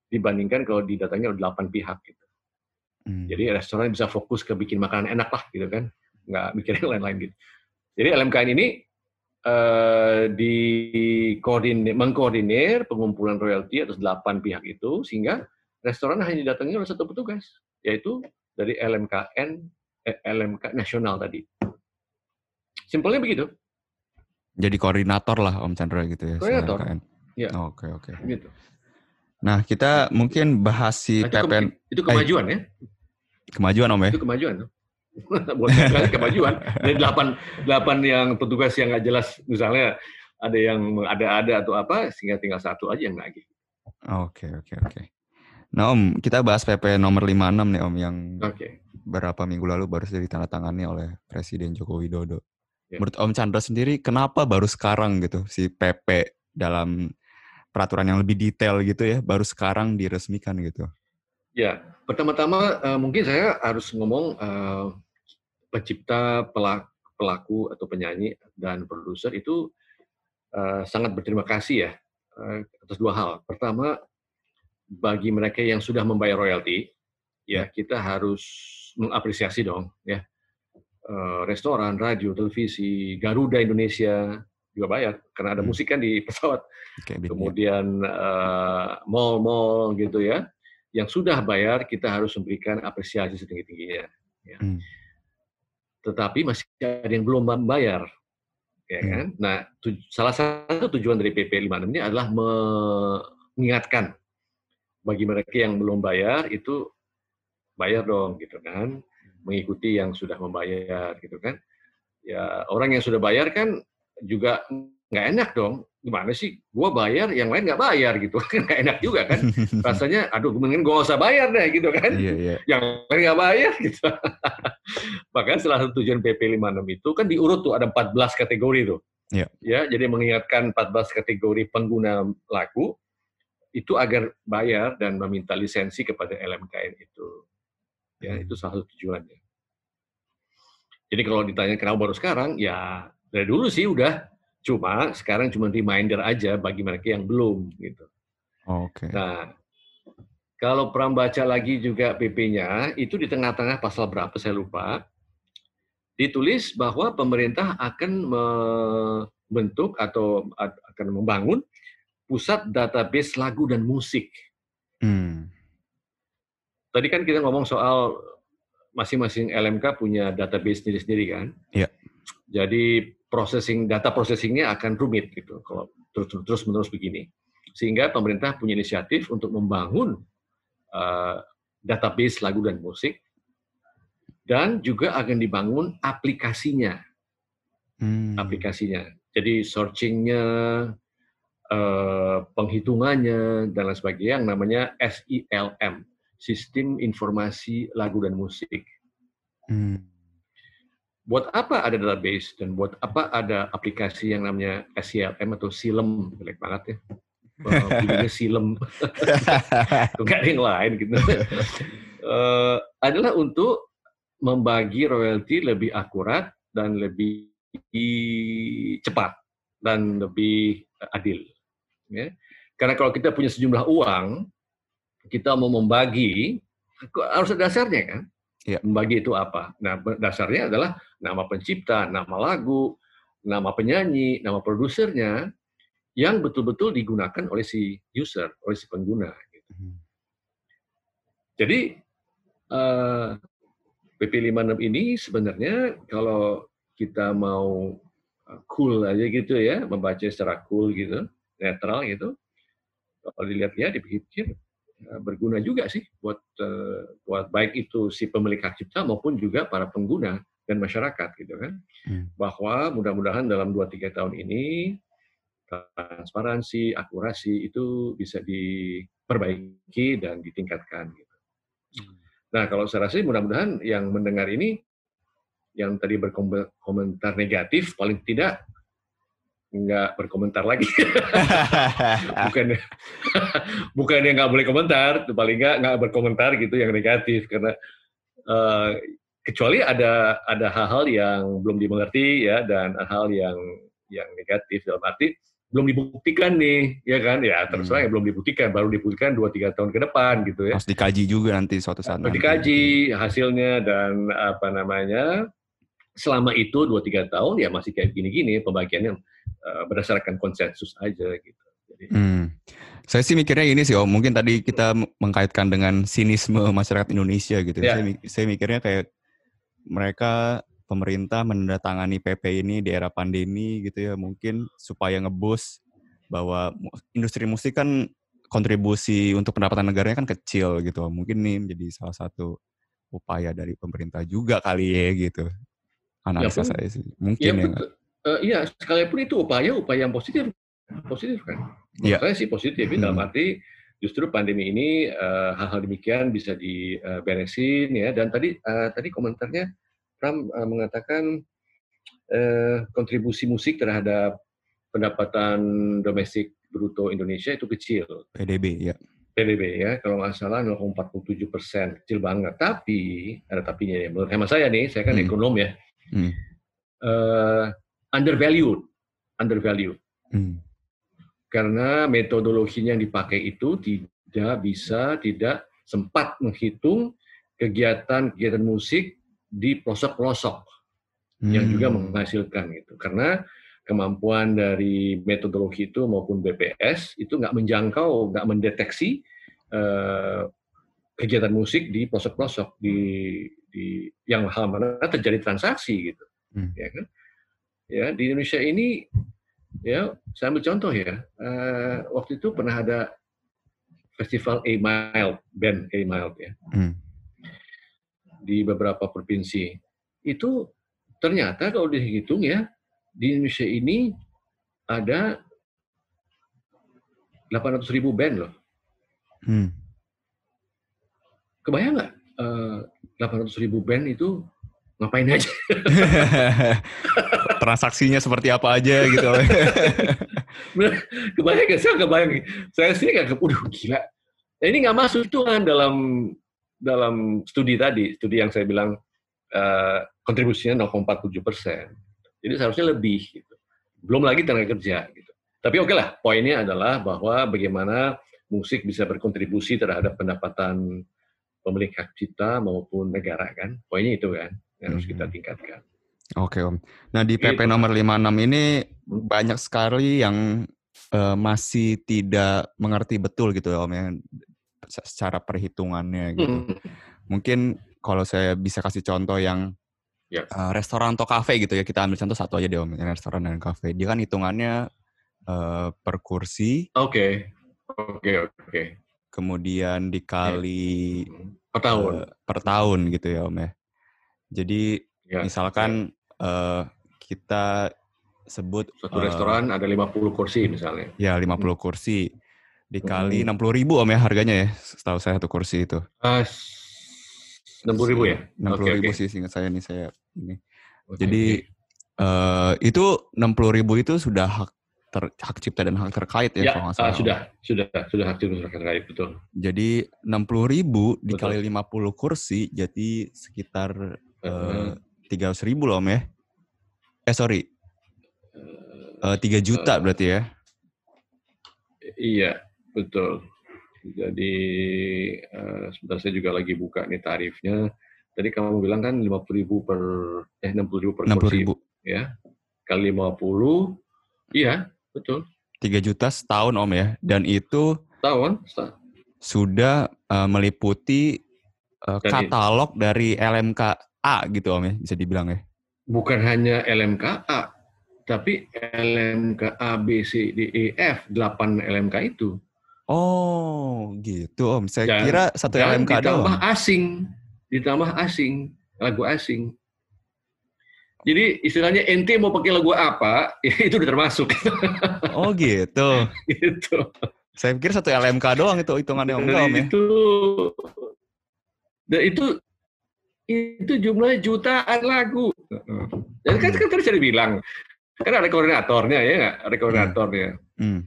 [0.09, 2.25] dibandingkan kalau didatangi oleh delapan pihak gitu.
[3.05, 3.29] Hmm.
[3.29, 5.93] Jadi restoran bisa fokus ke bikin makanan enak lah gitu kan,
[6.25, 7.35] nggak mikirin lain-lain gitu.
[7.93, 8.67] Jadi LMKN ini
[10.33, 10.55] di
[11.41, 15.45] koordinir, mengkoordinir pengumpulan royalti atas delapan pihak itu sehingga
[15.81, 17.45] restoran hanya didatangi oleh satu petugas,
[17.81, 18.21] yaitu
[18.53, 19.49] dari LMKN,
[20.05, 21.41] eh, LMK nasional tadi.
[22.85, 23.45] Simpelnya begitu.
[24.51, 26.37] Jadi koordinator lah Om Chandra gitu ya.
[26.37, 26.79] Koordinator.
[27.39, 27.49] Iya.
[27.55, 28.11] Oke oke.
[28.27, 28.47] Gitu.
[29.41, 31.71] Nah kita mungkin bahas si nah, PPN.
[31.87, 32.59] Itu kemajuan eh, ya?
[33.55, 34.11] Kemajuan Om ya?
[34.11, 34.53] Itu kemajuan.
[35.55, 36.53] Boleh kemajuan.
[36.83, 39.95] Dari delapan delapan yang petugas yang nggak jelas misalnya
[40.41, 43.45] ada yang ada-ada atau apa sehingga tinggal satu aja yang lagi.
[44.11, 45.20] Oke oke oke.
[45.71, 48.83] Nah Om, kita bahas PP nomor 56 nih Om yang okay.
[48.91, 52.43] beberapa minggu lalu baru saja ditandatangani oleh Presiden Joko Widodo.
[52.91, 52.99] Ya.
[52.99, 57.07] Menurut Om Chandra sendiri, kenapa baru sekarang gitu si PP dalam
[57.71, 60.91] peraturan yang lebih detail gitu ya, baru sekarang diresmikan gitu?
[61.55, 64.91] Ya, pertama-tama uh, mungkin saya harus ngomong uh,
[65.71, 69.71] pencipta, pelaku, pelaku atau penyanyi dan produser itu
[70.51, 71.91] uh, sangat berterima kasih ya
[72.35, 73.29] uh, atas dua hal.
[73.47, 73.95] Pertama,
[74.91, 76.91] bagi mereka yang sudah membayar royalti,
[77.47, 78.43] ya, ya kita harus
[78.99, 80.19] mengapresiasi dong ya
[81.01, 84.37] Eh, restoran, radio, televisi, Garuda Indonesia
[84.71, 85.69] juga bayar karena ada hmm.
[85.73, 86.61] musik kan di pesawat.
[87.01, 90.45] Okay, Kemudian uh, mall-mall gitu ya,
[90.93, 94.05] yang sudah bayar kita harus memberikan apresiasi setinggi tingginya.
[94.45, 94.59] Ya.
[94.61, 94.77] Hmm.
[96.05, 98.05] Tetapi masih ada yang belum membayar,
[98.85, 99.09] ya hmm.
[99.09, 99.25] kan?
[99.41, 99.55] Nah,
[100.13, 104.13] salah satu tujuan dari PP 56 ini adalah mengingatkan
[105.01, 106.89] bagi mereka yang belum bayar itu
[107.77, 109.01] bayar dong gitu kan
[109.45, 111.57] mengikuti yang sudah membayar gitu kan.
[112.21, 113.81] Ya orang yang sudah bayar kan
[114.21, 114.61] juga
[115.09, 115.85] nggak enak dong.
[116.01, 116.57] Gimana sih?
[116.73, 119.41] Gua bayar, yang lain nggak bayar gitu kan nggak enak juga kan.
[119.85, 122.11] Rasanya, aduh, mending gue usah bayar deh gitu kan.
[122.17, 122.55] Iya, iya.
[122.65, 124.07] Yang lain nggak bayar gitu.
[125.35, 128.99] Bahkan salah satu tujuan PP 56 itu kan diurut tuh ada 14 kategori tuh.
[129.31, 129.47] Iya.
[129.63, 132.97] Ya, jadi mengingatkan 14 kategori pengguna lagu
[133.71, 137.27] itu agar bayar dan meminta lisensi kepada LMKN itu.
[138.21, 139.39] Ya, itu salah satu tujuannya.
[141.11, 144.27] Jadi kalau ditanya kenapa baru sekarang, ya dari dulu sih udah.
[144.61, 148.05] Cuma sekarang cuma reminder aja bagi mereka yang belum gitu.
[148.69, 149.09] Oke.
[149.09, 149.09] Okay.
[149.09, 149.57] Nah,
[150.61, 155.01] kalau pernah baca lagi juga PP-nya, itu di tengah-tengah pasal berapa saya lupa,
[156.13, 161.59] ditulis bahwa pemerintah akan membentuk atau akan membangun
[162.31, 164.31] pusat database lagu dan musik.
[165.03, 165.51] Hmm
[166.91, 168.19] tadi kan kita ngomong soal
[168.91, 171.45] masing-masing LMK punya database sendiri-sendiri kan.
[171.71, 171.87] Iya.
[172.51, 177.31] Jadi processing data processingnya akan rumit gitu kalau terus terus menerus begini.
[177.71, 180.19] Sehingga pemerintah punya inisiatif untuk membangun
[180.91, 181.39] uh,
[181.79, 183.23] database lagu dan musik
[184.43, 186.99] dan juga akan dibangun aplikasinya.
[188.03, 188.35] Hmm.
[188.35, 189.07] Aplikasinya.
[189.31, 190.43] Jadi searchingnya,
[192.51, 196.03] penghitungannya dan lain sebagainya yang namanya SILM
[196.41, 198.81] sistem informasi lagu dan musik.
[199.69, 200.01] Hmm.
[201.21, 206.57] Buat apa ada database dan buat apa ada aplikasi yang namanya SCLM atau SILM, jelek
[206.57, 206.95] banget ya.
[207.61, 208.67] Bunyinya SILM,
[210.17, 211.13] nggak ada yang lain gitu.
[212.25, 213.93] uh, adalah untuk
[214.41, 217.53] membagi royalti lebih akurat dan lebih
[219.05, 219.37] cepat
[219.77, 220.81] dan lebih
[221.13, 221.45] adil.
[222.11, 222.35] Ya.
[222.75, 224.51] Karena kalau kita punya sejumlah uang,
[225.31, 226.59] kita mau membagi,
[227.31, 228.21] harus ada dasarnya kan?
[228.67, 228.79] Iya.
[228.85, 229.73] Membagi itu apa?
[229.81, 232.99] Nah, dasarnya adalah nama pencipta, nama lagu,
[233.41, 235.49] nama penyanyi, nama produsernya,
[236.13, 239.31] yang betul-betul digunakan oleh si user, oleh si pengguna.
[239.49, 239.71] Gitu.
[239.73, 239.95] Hmm.
[241.57, 241.79] Jadi
[242.73, 243.37] uh,
[244.21, 247.97] PP 56 ini sebenarnya kalau kita mau
[248.45, 251.25] eh, cool aja gitu ya, membaca secara cool gitu,
[251.61, 252.33] netral gitu,
[253.21, 254.57] kalau dilihat-lihat dipikir
[255.01, 259.65] Eh, berguna juga sih buat uh, buat baik itu si pemilik hak cipta maupun juga
[259.65, 260.37] para pengguna
[260.69, 261.73] dan masyarakat gitu kan
[262.05, 262.37] hmm.
[262.37, 264.93] bahwa mudah-mudahan dalam 2-3 tahun ini
[265.65, 271.35] transparansi akurasi itu bisa diperbaiki dan ditingkatkan gitu.
[271.97, 272.21] Hmm.
[272.53, 274.77] Nah kalau saya rasa mudah-mudahan yang mendengar ini
[275.73, 278.69] yang tadi berkomentar negatif paling tidak
[279.71, 280.87] nggak berkomentar lagi.
[282.51, 282.75] bukan
[283.97, 287.71] bukan yang nggak boleh komentar, paling nggak nggak berkomentar gitu yang negatif karena
[288.51, 288.99] uh,
[289.47, 293.57] kecuali ada ada hal-hal yang belum dimengerti ya dan hal yang
[294.11, 295.31] yang negatif dalam arti
[295.71, 297.39] belum dibuktikan nih ya kan?
[297.39, 298.07] Ya terus terang hmm.
[298.07, 300.75] ya belum dibuktikan baru dibuktikan dua tiga tahun ke depan gitu ya.
[300.75, 305.47] Harus dikaji juga nanti suatu saat harus dikaji hasilnya dan apa namanya
[306.15, 309.15] selama itu dua tiga tahun ya masih kayak gini-gini pembagiannya
[309.63, 311.65] uh, berdasarkan konsensus aja gitu.
[311.91, 312.43] Jadi, hmm.
[313.07, 317.75] Saya sih mikirnya ini sih, oh mungkin tadi kita mengkaitkan dengan sinisme masyarakat Indonesia gitu.
[317.83, 317.99] Yeah.
[317.99, 319.11] Saya, saya mikirnya kayak
[319.83, 325.83] mereka pemerintah menandatangani PP ini di era pandemi gitu ya, mungkin supaya ngebus
[326.31, 326.71] bahwa
[327.11, 328.07] industri musik kan
[328.47, 331.03] kontribusi untuk pendapatan negaranya kan kecil gitu.
[331.11, 332.59] Mungkin nih menjadi salah satu
[333.11, 335.51] upaya dari pemerintah juga kali ya gitu.
[336.21, 337.05] Analisa ya, saya sih.
[337.17, 337.65] Mungkin ya.
[337.65, 337.91] ya
[338.27, 340.49] uh, iya sekalipun itu upaya upaya yang positif
[341.07, 342.21] positif kan menurut yeah.
[342.21, 343.01] saya sih positif hmm.
[343.01, 343.59] dalam arti
[344.01, 349.69] justru pandemi ini uh, hal-hal demikian bisa diberesin ya dan tadi uh, tadi komentarnya
[350.21, 351.41] Ram uh, mengatakan
[352.33, 354.41] uh, kontribusi musik terhadap
[354.91, 355.59] pendapatan
[356.03, 358.05] domestik bruto Indonesia itu kecil
[358.35, 358.95] PDB ya
[359.31, 364.49] PDB ya kalau nggak salah 0,47 persen kecil banget tapi ada tapinya ya menurut hemat
[364.51, 365.23] saya nih saya kan hmm.
[365.29, 365.71] ekonom ya
[366.11, 366.31] hmm.
[367.01, 367.71] uh,
[368.11, 368.83] undervalued,
[369.39, 369.97] undervalued.
[370.29, 370.59] Hmm.
[371.51, 377.15] Karena metodologinya yang dipakai itu tidak bisa, tidak sempat menghitung
[377.59, 379.19] kegiatan-kegiatan musik
[379.51, 380.63] di pelosok-pelosok
[381.43, 381.51] hmm.
[381.51, 381.95] yang juga hmm.
[382.11, 382.93] menghasilkan itu.
[382.95, 383.43] Karena
[383.83, 389.19] kemampuan dari metodologi itu maupun BPS itu nggak menjangkau, nggak mendeteksi
[389.75, 390.47] uh,
[391.21, 392.97] kegiatan musik di pelosok-pelosok di,
[393.69, 396.25] di yang hal mana terjadi transaksi gitu,
[396.57, 396.73] hmm.
[396.73, 397.05] ya kan?
[397.91, 399.03] ya di Indonesia ini
[399.83, 403.11] ya saya ambil contoh ya uh, waktu itu pernah ada
[404.15, 406.95] festival A Mild band A Mild ya hmm.
[408.47, 409.75] di beberapa provinsi
[410.23, 410.71] itu
[411.19, 412.63] ternyata kalau dihitung ya
[413.11, 414.15] di Indonesia ini
[414.87, 415.43] ada
[417.51, 418.53] 800 ribu band loh.
[419.43, 419.69] Hmm.
[421.61, 422.11] Kebayang nggak?
[422.41, 422.89] Uh,
[423.21, 424.41] eh, 800 ribu band itu
[425.01, 425.49] ngapain aja.
[427.63, 429.29] Transaksinya seperti apa aja gitu.
[431.37, 431.81] kebayang gak?
[431.81, 432.29] Saya kebayang.
[432.73, 434.01] Saya sih nggak, udah gila.
[434.61, 435.93] Nah, ini nggak masuk itu kan dalam
[436.81, 438.97] dalam studi tadi, studi yang saya bilang
[439.53, 441.93] uh, kontribusinya 0,47 persen.
[442.41, 443.21] Jadi seharusnya lebih.
[443.29, 443.53] Gitu.
[444.01, 445.05] Belum lagi tenaga kerja.
[445.13, 445.31] Gitu.
[445.61, 448.17] Tapi oke okay lah, poinnya adalah bahwa bagaimana
[448.49, 451.05] musik bisa berkontribusi terhadap pendapatan
[451.61, 453.77] pemilik hak cipta maupun negara kan.
[453.87, 455.33] Poinnya itu kan yang harus kita hmm.
[455.33, 455.79] tingkatkan.
[456.39, 456.77] Oke Om.
[457.11, 457.69] Nah di PP gitu.
[457.69, 458.63] nomor 56 ini
[459.05, 460.63] banyak sekali yang
[461.11, 464.03] uh, masih tidak mengerti betul gitu ya Om ya
[464.87, 466.55] secara perhitungannya gitu.
[466.67, 466.75] Hmm.
[467.31, 467.59] Mungkin
[467.99, 469.75] kalau saya bisa kasih contoh yang
[470.31, 470.47] yeah.
[470.47, 470.55] Ya.
[470.55, 473.43] uh, restoran atau kafe gitu ya kita ambil contoh satu aja deh Om, yang restoran
[473.43, 473.91] dan kafe.
[473.91, 474.87] Dia kan hitungannya
[475.47, 476.87] uh, per kursi.
[476.95, 477.11] Oke.
[477.11, 477.31] Okay.
[477.91, 478.55] Oke okay, oke.
[478.71, 479.00] Okay.
[479.31, 481.23] Kemudian dikali
[481.71, 482.11] per tahun.
[482.21, 483.69] Uh, per tahun gitu ya Om ya.
[484.51, 484.81] Jadi
[485.25, 486.19] ya, misalkan ya.
[486.41, 486.81] Uh,
[487.21, 487.95] kita
[488.43, 491.15] sebut satu uh, restoran ada 50 kursi misalnya.
[491.15, 491.79] Ya, 50 hmm.
[491.79, 492.27] kursi
[492.91, 493.55] dikali hmm.
[493.55, 496.03] 60 ribu om ya harganya ya, setahu saya satu kursi itu.
[496.19, 496.43] Uh,
[497.87, 498.43] 60 ribu ya?
[498.59, 499.17] 60 okay, ribu okay.
[499.23, 500.59] sih singkat saya nih saya ini.
[501.07, 501.17] Okay.
[501.23, 501.45] Jadi
[502.19, 504.71] uh, itu 60 ribu itu sudah hak
[505.11, 507.11] ter, hak cipta dan hak terkait ya, ya kalau nggak salah.
[507.11, 509.29] Uh, sudah, sudah, sudah hak cipta dan hak terkait betul.
[509.51, 509.89] Jadi
[510.23, 512.07] 60 ribu dikali betul.
[512.07, 514.89] 50 kursi jadi sekitar Eh,
[515.29, 516.25] tiga ratus ribu loh om ya
[517.29, 517.61] eh sorry
[519.21, 520.41] eh, tiga uh, juta uh, berarti ya
[522.21, 522.61] Iya,
[522.93, 523.45] betul.
[524.05, 524.53] Jadi
[525.41, 527.89] uh, sebentar saya juga lagi buka nih tarifnya.
[528.33, 530.01] Tadi kamu bilang kan 50 ribu per
[530.61, 531.73] eh 60 ribu per 60 kursi, ribu.
[532.05, 532.29] ya.
[532.85, 535.43] Kali 50, iya, betul.
[535.79, 537.07] 3 juta setahun Om ya.
[537.19, 538.61] Dan itu Tahun,
[539.37, 541.41] sudah uh, meliputi
[542.05, 543.97] uh, Dan i- katalog dari LMKA
[544.49, 545.59] gitu Om ya, bisa dibilang ya.
[546.05, 547.71] bukan hanya LMKA,
[548.25, 552.59] tapi LMKA B C D E F 8 LMK itu.
[553.07, 554.85] Oh, gitu Om.
[554.85, 556.45] Saya Dan- kira satu Dan LMK doang.
[556.45, 557.03] ditambah asing,
[557.67, 558.53] ditambah asing,
[558.97, 559.73] lagu asing.
[561.21, 564.49] Jadi istilahnya ente mau pakai lagu apa, ya itu udah termasuk
[565.37, 566.25] Oh, gitu.
[566.49, 566.97] gitu.
[567.53, 569.81] Saya pikir satu LMK doang itu hitungannya Om, enggak, Om ya.
[569.85, 570.03] itu
[572.07, 572.45] dan itu
[573.47, 575.51] itu jumlahnya jutaan lagu.
[576.41, 577.59] Dan kan, kan tadi saya bilang,
[578.17, 579.55] kan ada koordinatornya ya nggak?
[579.67, 580.47] Ada koordinatornya.
[580.79, 581.03] Hmm.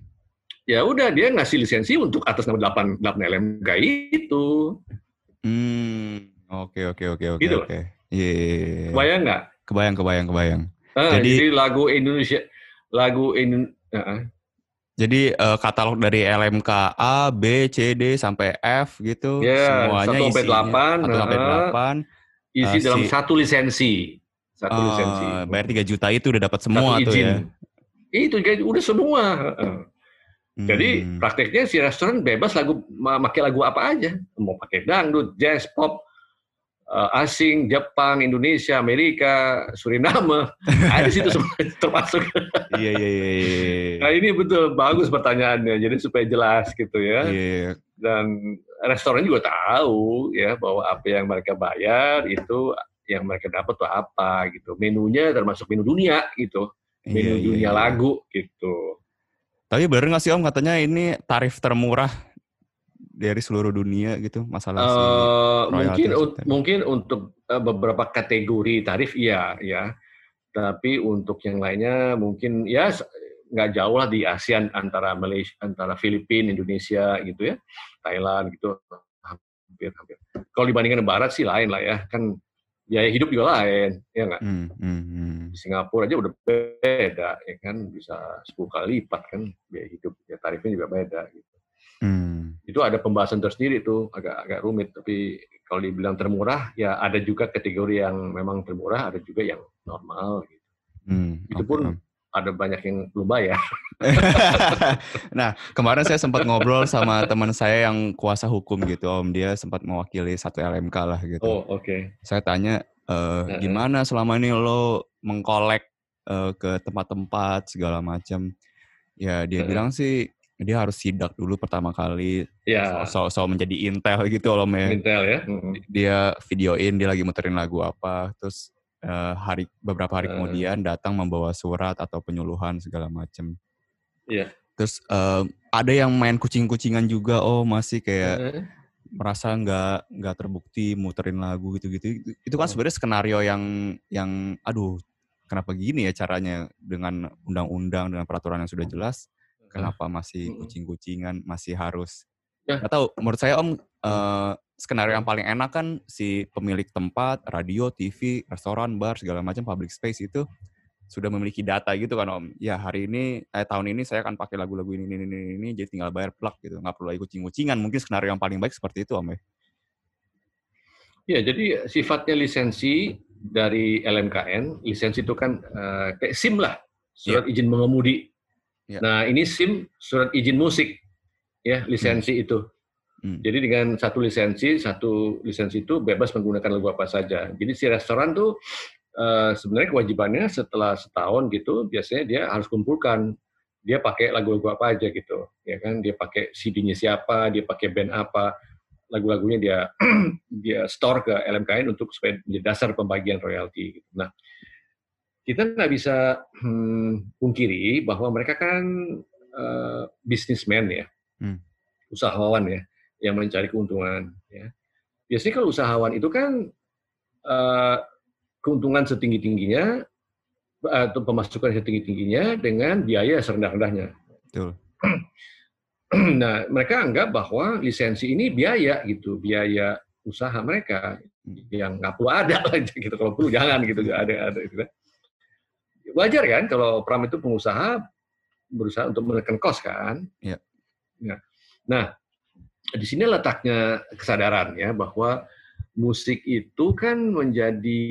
[0.64, 3.68] Ya udah dia ngasih lisensi untuk atas nama 8, 8 LMK
[4.12, 4.76] itu.
[5.44, 6.32] Hmm.
[6.48, 7.58] Oke, oke, oke, oke, Gitu.
[7.60, 7.78] oke.
[8.08, 8.90] Iya, iya, iya.
[8.92, 9.42] Bayang nggak?
[9.64, 10.62] Kebayang, kebayang, kebayang.
[10.94, 12.40] Ah, Jadi- jadi, lagu Indonesia,
[12.88, 13.72] lagu Indonesia,
[14.94, 20.22] Jadi eh, katalog dari LMK A, B, C, D sampai F gitu, Ya, semuanya 1
[20.22, 21.48] sampai isinya 8, 1 sampai nah.
[21.50, 21.96] 8.
[22.54, 23.92] isi Ah, dalam si- satu lisensi.
[24.54, 25.26] Satu eh, lisensi.
[25.50, 27.26] bayar 3 juta itu udah dapat Satu semua tuh izin.
[27.26, 27.36] ya.
[28.12, 29.22] Itu jadi udah semua.
[29.34, 29.76] Heeh.
[30.54, 31.18] Jadi Hmm.
[31.18, 34.14] prakteknya si restoran bebas lagu pakai lagu apa aja.
[34.38, 36.04] Mau pakai dangdut, jazz, pop, eh,
[36.92, 40.52] asing, Jepang, Indonesia, Amerika, Suriname,
[40.94, 41.32] ada di situ
[41.80, 42.22] termasuk.
[42.76, 43.98] Iya, iya, iya, iya.
[44.04, 47.26] Nah ini betul bagus pertanyaannya, jadi supaya jelas gitu ya.
[47.26, 52.76] Iya, Dan restoran juga tahu ya bahwa apa yang mereka bayar itu
[53.08, 54.76] yang mereka dapat tuh apa gitu.
[54.76, 56.68] Menunya termasuk menu dunia gitu,
[57.04, 57.72] iya, menu iya, dunia iya.
[57.72, 59.00] lagu gitu.
[59.72, 62.12] Tapi bener nggak sih Om katanya ini tarif termurah
[63.14, 66.48] dari seluruh dunia gitu masalah si Eh, mungkin dan un- sebagainya.
[66.50, 69.94] mungkin untuk eh, beberapa kategori tarif iya ya
[70.50, 72.90] tapi untuk yang lainnya mungkin ya
[73.50, 77.56] nggak jauh lah di ASEAN antara Malaysia antara Filipina Indonesia gitu ya
[78.02, 78.74] Thailand gitu
[79.22, 80.16] hampir hampir.
[80.50, 82.34] Kalau dibandingkan Barat sih lain lah ya kan
[82.84, 84.42] biaya hidup juga lain ya nggak?
[84.42, 85.42] Hmm, hmm, hmm.
[85.54, 87.76] di Singapura aja udah beda ya kan?
[87.90, 88.14] Bisa
[88.46, 91.53] 10 kali lipat kan biaya hidup ya tarifnya juga beda gitu
[92.02, 92.58] Hmm.
[92.66, 97.48] itu ada pembahasan tersendiri tuh agak agak rumit tapi kalau dibilang termurah ya ada juga
[97.48, 100.64] kategori yang memang termurah ada juga yang normal gitu.
[101.04, 101.80] Hmm, Itu oke, pun
[102.34, 103.60] ada banyak yang belum bayar
[105.38, 109.30] nah, kemarin saya sempat ngobrol sama teman saya yang kuasa hukum gitu, Om.
[109.30, 111.40] Dia sempat mewakili satu LMK lah gitu.
[111.46, 113.62] oh oke Saya tanya, eh, Heeh.
[113.62, 115.86] gimana selama ini lo mengkolek
[116.26, 118.50] eh, ke tempat-tempat segala macam?
[119.14, 120.26] Ya dia bilang sih
[120.60, 124.88] dia harus sidak dulu pertama kali, ya so, so menjadi intel gitu loh, ya.
[124.94, 125.38] Intel ya.
[125.90, 128.70] Dia videoin dia lagi muterin lagu apa, terus
[129.02, 130.38] eh, hari beberapa hari Heeh.
[130.38, 133.58] kemudian datang membawa surat atau penyuluhan segala macam.
[134.30, 134.54] Iya.
[134.78, 135.42] Terus eh,
[135.74, 138.62] ada yang main kucing-kucingan juga, oh masih kayak Heeh.
[139.10, 142.22] merasa nggak nggak terbukti muterin lagu gitu-gitu.
[142.46, 142.70] Itu, kan Oh.
[142.70, 143.62] sebenarnya skenario yang
[144.06, 145.02] yang aduh
[145.50, 149.28] kenapa gini ya caranya dengan undang-undang dengan peraturan yang sudah jelas,
[149.74, 152.24] kenapa masih kucing-kucingan masih harus
[152.64, 152.80] Ya.
[152.80, 153.06] nggak tahu.
[153.20, 158.96] Menurut saya om eh, skenario yang paling enak kan si pemilik tempat, radio, TV, restoran,
[158.96, 160.48] bar segala macam public space itu
[161.04, 162.44] sudah memiliki data gitu kan om.
[162.56, 165.88] Ya hari ini eh, tahun ini saya akan pakai lagu-lagu ini ini ini ini jadi
[165.92, 166.80] tinggal bayar plug gitu.
[166.80, 167.76] Nggak perlu lagi kucing-kucingan.
[167.76, 169.38] Mungkin skenario yang paling baik seperti itu om ya.
[171.24, 176.76] Ya, jadi sifatnya lisensi dari LMKN, lisensi itu kan eh, kayak SIM lah,
[177.12, 178.33] surat izin mengemudi.
[178.84, 179.00] Ya.
[179.00, 181.00] Nah, ini SIM surat izin musik,
[181.64, 182.60] ya lisensi itu.
[183.24, 183.40] Hmm.
[183.40, 187.48] Jadi dengan satu lisensi, satu lisensi itu bebas menggunakan lagu apa saja.
[187.56, 188.60] Jadi si restoran tuh
[189.16, 193.32] eh, sebenarnya kewajibannya setelah setahun gitu, biasanya dia harus kumpulkan
[193.84, 196.00] dia pakai lagu-lagu apa aja gitu, ya kan?
[196.00, 198.56] Dia pakai CD-nya siapa, dia pakai band apa,
[199.12, 199.78] lagu-lagunya dia
[200.64, 204.00] dia store ke LMKN untuk supaya menjadi dasar pembagian royalti.
[204.00, 204.08] Gitu.
[204.16, 204.32] Nah,
[205.44, 208.82] kita nggak bisa hmm, pungkiri bahwa mereka kan
[209.54, 211.06] eh, businessman ya,
[211.38, 211.58] Hmm.
[212.08, 212.80] usahawan ya,
[213.20, 214.32] yang mencari keuntungan.
[214.48, 214.70] Ya.
[215.28, 216.72] Biasanya kalau usahawan itu kan
[217.44, 217.98] eh,
[218.64, 220.00] keuntungan setinggi tingginya
[220.84, 224.08] atau pemasukan setinggi tingginya dengan biaya serendah rendahnya.
[224.48, 224.72] Betul.
[226.14, 231.18] Nah, mereka anggap bahwa lisensi ini biaya gitu, biaya usaha mereka
[231.74, 233.14] yang nggak perlu ada aja gitu.
[233.18, 234.88] Kalau perlu jangan gitu, nggak ada ada gitu kan.
[236.14, 237.98] Wajar kan kalau Pram itu pengusaha
[238.70, 240.24] berusaha untuk menekan kos kan.
[240.38, 240.62] Iya.
[241.18, 241.36] Ya.
[241.90, 242.14] Nah,
[242.94, 245.42] di sini letaknya kesadaran ya bahwa
[245.98, 248.02] musik itu kan menjadi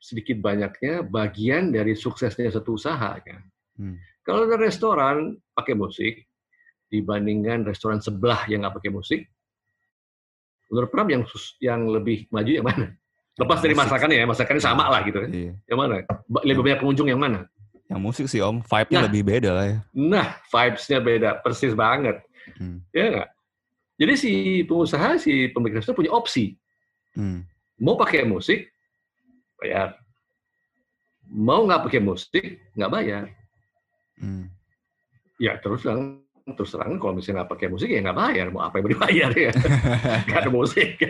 [0.00, 3.40] sedikit banyaknya bagian dari suksesnya satu usaha kan.
[3.80, 3.96] Hmm.
[4.24, 6.28] Kalau ada restoran pakai musik
[6.92, 9.20] dibandingkan restoran sebelah yang nggak pakai musik,
[10.68, 11.24] menurut Pram yang
[11.60, 12.86] yang lebih maju yang mana?
[13.34, 15.30] Lepas dari masakannya ya, masakannya sama lah gitu kan.
[15.30, 15.52] Iya.
[15.66, 15.94] Yang mana?
[16.46, 17.50] Lebih banyak pengunjung yang mana?
[17.90, 19.78] Yang musik sih Om, vibe-nya nah, lebih beda lah ya.
[19.92, 22.16] Nah, vibes-nya beda, persis banget.
[22.56, 22.80] Hmm.
[22.96, 23.28] Ya nggak?
[23.94, 24.32] Jadi si
[24.66, 26.56] pengusaha, si pemilik restoran punya opsi.
[27.14, 27.44] Hmm.
[27.78, 28.72] Mau pakai musik,
[29.60, 29.94] bayar.
[31.28, 33.24] Mau nggak pakai musik, nggak bayar.
[34.16, 34.48] Hmm.
[35.36, 38.46] Ya terus terang, terus terang kalau misalnya nggak pakai musik ya nggak bayar.
[38.52, 39.52] Mau apa yang mau dibayar ya?
[40.28, 41.00] Gak ada musik.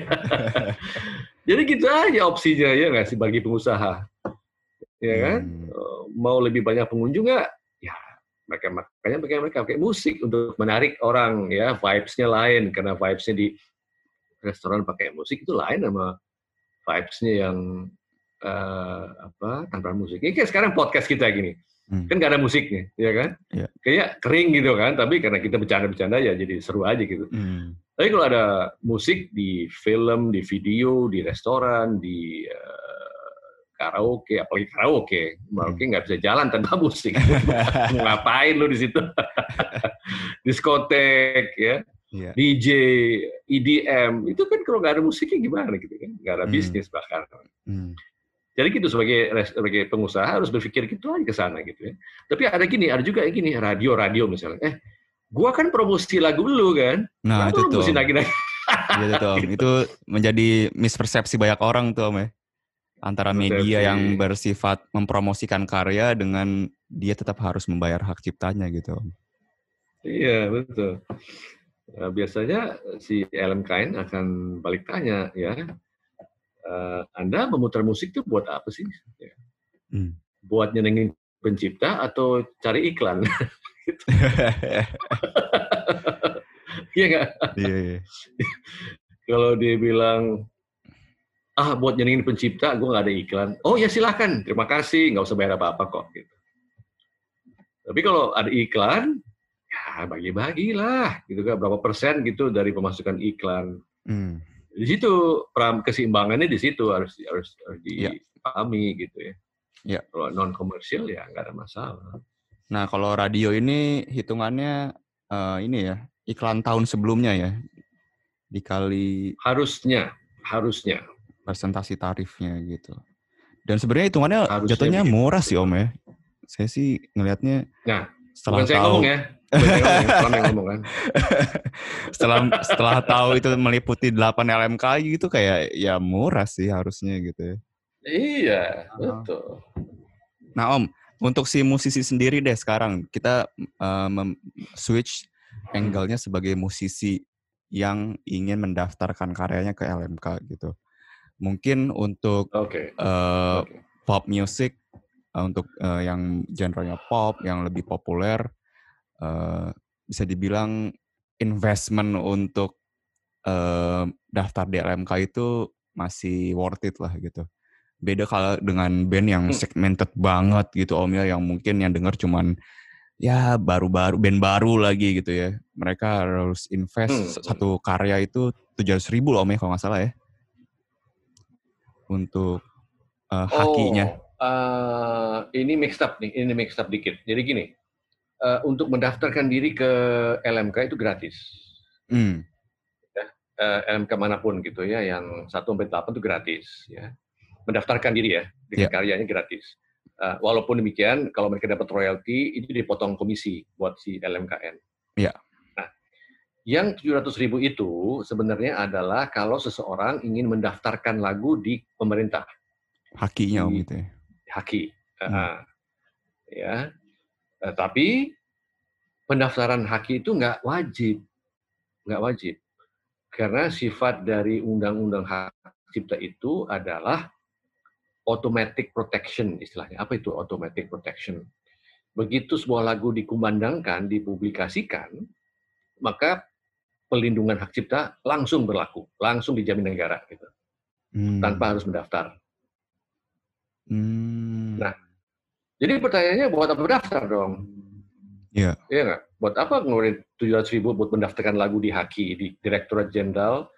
[1.48, 4.06] Jadi gitu aja opsinya ya nggak sih bagi pengusaha,
[5.02, 5.40] ya kan?
[5.42, 5.68] Hmm.
[6.14, 7.50] Mau lebih banyak pengunjung nggak?
[7.82, 7.98] Ya
[8.46, 13.46] mereka makanya mereka mereka pakai musik untuk menarik orang ya vibes-nya lain karena vibes-nya di
[14.44, 16.14] restoran pakai musik itu lain sama
[16.84, 17.58] vibes-nya yang
[18.44, 20.22] uh, apa tanpa musik.
[20.22, 21.56] Ini kayak sekarang podcast kita gini.
[21.84, 22.08] Hmm.
[22.08, 23.28] Kan gak ada musiknya, ya kan?
[23.52, 23.68] Yeah.
[23.84, 27.28] Kayak kering gitu kan, tapi karena kita bercanda-bercanda ya jadi seru aja gitu.
[27.28, 27.76] Hmm.
[27.94, 28.44] Tapi kalau ada
[28.82, 32.84] musik di film, di video, di restoran, di uh,
[33.76, 35.90] karaoke, apalagi karaoke, karaoke hmm.
[35.92, 37.14] nggak bisa jalan tanpa musik.
[37.92, 38.98] Ngapain lu di situ?
[40.46, 42.32] Diskotek, ya, yeah.
[42.32, 42.68] DJ,
[43.44, 46.10] EDM, itu kan kalau nggak ada musiknya gimana gitu kan?
[46.16, 46.54] Nggak ada hmm.
[46.56, 47.28] bisnis bahkan.
[47.68, 47.92] Hmm.
[48.54, 51.92] Jadi gitu sebagai sebagai pengusaha harus berpikir gitu aja ke sana gitu ya.
[52.30, 54.62] Tapi ada gini, ada juga gini radio-radio misalnya.
[54.62, 54.74] Eh,
[55.26, 57.02] gua kan promosi lagu lu kan.
[57.26, 57.82] Nah, itu tuh.
[57.90, 58.30] Lagi -lagi.
[58.94, 59.38] Iya itu Om.
[59.56, 59.70] Itu
[60.08, 62.28] menjadi mispersepsi banyak orang tuh Om ya.
[63.04, 69.08] Antara media yang bersifat mempromosikan karya dengan dia tetap harus membayar hak ciptanya gitu Om.
[70.04, 71.00] Iya, betul.
[71.96, 74.24] Nah, biasanya si LMKN akan
[74.64, 75.52] balik tanya ya,
[76.68, 78.84] uh, Anda memutar musik itu buat apa sih?
[79.20, 79.32] Ya.
[79.92, 80.16] Hmm.
[80.44, 83.24] Buat nyenengin pencipta atau cari iklan?
[86.94, 87.28] Iya nggak?
[87.58, 87.76] Iya.
[87.90, 87.98] iya.
[89.26, 90.46] Kalau dia bilang
[91.58, 93.50] ah buat nyenengin pencipta, gue nggak ada iklan.
[93.66, 96.06] Oh ya silahkan, terima kasih, nggak usah bayar apa-apa kok.
[96.14, 96.34] Gitu.
[97.82, 99.18] Tapi kalau ada iklan,
[99.66, 103.82] ya bagi-bagilah, gitu kan berapa persen gitu dari pemasukan iklan.
[104.06, 105.10] Hmm di situ
[105.54, 108.10] peran keseimbangannya di situ harus harus, harus iya.
[108.10, 108.98] dipahami ya.
[109.06, 109.34] gitu ya.
[109.84, 110.00] Ya.
[110.10, 112.18] Kalau non komersial ya nggak ada masalah.
[112.72, 114.90] Nah kalau radio ini hitungannya
[115.30, 115.96] uh, ini ya
[116.26, 117.50] iklan tahun sebelumnya ya
[118.48, 121.04] dikali harusnya harusnya
[121.44, 122.96] presentasi tarifnya gitu.
[123.64, 125.14] Dan sebenarnya hitungannya harusnya jatuhnya begitu.
[125.14, 125.88] murah sih om ya.
[126.44, 127.64] Saya sih ngelihatnya.
[127.88, 129.18] Nah, setelah tahu, ngomong ya
[130.66, 130.80] kan.
[132.14, 134.84] setelah setelah tahu itu meliputi 8 LMK
[135.16, 137.56] gitu kayak ya murah sih harusnya gitu ya.
[138.04, 138.64] Iya,
[139.00, 139.64] betul.
[140.52, 140.84] Nah, Om,
[141.24, 143.48] untuk si musisi sendiri deh sekarang kita
[143.80, 144.08] uh,
[144.76, 145.24] switch
[145.72, 147.24] angle-nya sebagai musisi
[147.72, 150.76] yang ingin mendaftarkan karyanya ke LMK gitu.
[151.40, 152.94] Mungkin untuk okay.
[153.00, 153.80] Uh, okay.
[154.06, 154.78] pop music
[155.34, 158.40] uh, untuk uh, yang genrenya pop yang lebih populer
[159.20, 159.74] uh,
[160.06, 160.94] bisa dibilang
[161.42, 162.78] investment untuk
[163.48, 167.46] uh, daftar di LMK itu masih worth it lah gitu.
[168.02, 169.56] Beda kalau dengan band yang hmm.
[169.56, 172.58] segmented banget gitu Om ya, yang mungkin yang denger cuman
[173.16, 175.50] ya baru-baru band baru lagi gitu ya.
[175.78, 177.46] Mereka harus invest hmm.
[177.46, 180.10] satu karya itu tujuh ratus ribu loh Om ya kalau nggak salah ya.
[182.10, 182.60] Untuk
[183.32, 184.20] uh, hakinya.
[184.20, 187.16] Oh, uh, ini mixed up nih, ini mixed up dikit.
[187.24, 187.64] Jadi gini,
[188.44, 189.90] uh, untuk mendaftarkan diri ke
[190.44, 191.36] LMK itu gratis.
[192.12, 192.44] Hmm.
[193.16, 197.08] Ya, uh, eh, LMK mana pun gitu ya, yang 1 sampai 8 itu gratis ya.
[197.64, 198.92] Mendaftarkan diri ya, dengan yeah.
[198.92, 199.64] karyanya gratis.
[200.20, 204.76] Uh, walaupun demikian, kalau mereka dapat royalti, itu dipotong komisi buat si LMKN.
[205.16, 205.32] Iya.
[205.32, 205.36] Yeah.
[205.74, 205.88] Nah,
[206.68, 212.44] yang 700 ribu itu sebenarnya adalah kalau seseorang ingin mendaftarkan lagu di pemerintah.
[213.16, 214.13] Hakinya, di, gitu ya?
[214.54, 214.94] Haki.
[215.18, 215.66] Hmm.
[216.50, 216.94] Ya,
[217.64, 218.28] Eh, tapi
[219.24, 221.24] pendaftaran haki itu nggak wajib,
[222.04, 222.54] nggak wajib,
[223.32, 225.56] karena sifat dari undang-undang hak
[225.96, 227.32] cipta itu adalah
[228.28, 229.96] automatic protection istilahnya.
[229.96, 231.40] Apa itu automatic protection?
[232.12, 235.24] Begitu sebuah lagu dikumandangkan, dipublikasikan,
[236.04, 236.44] maka
[237.08, 240.44] pelindungan hak cipta langsung berlaku, langsung dijamin negara gitu,
[241.16, 241.40] hmm.
[241.40, 242.36] tanpa harus mendaftar.
[243.84, 244.80] Hmm.
[244.80, 244.94] Nah,
[245.76, 247.52] jadi pertanyaannya buat apa daftar dong?
[248.54, 248.78] Iya.
[248.88, 249.22] Iya nggak?
[249.42, 253.68] Buat apa ngeluarin 700 ribu buat mendaftarkan lagu di HAKI, di Direktorat Jenderal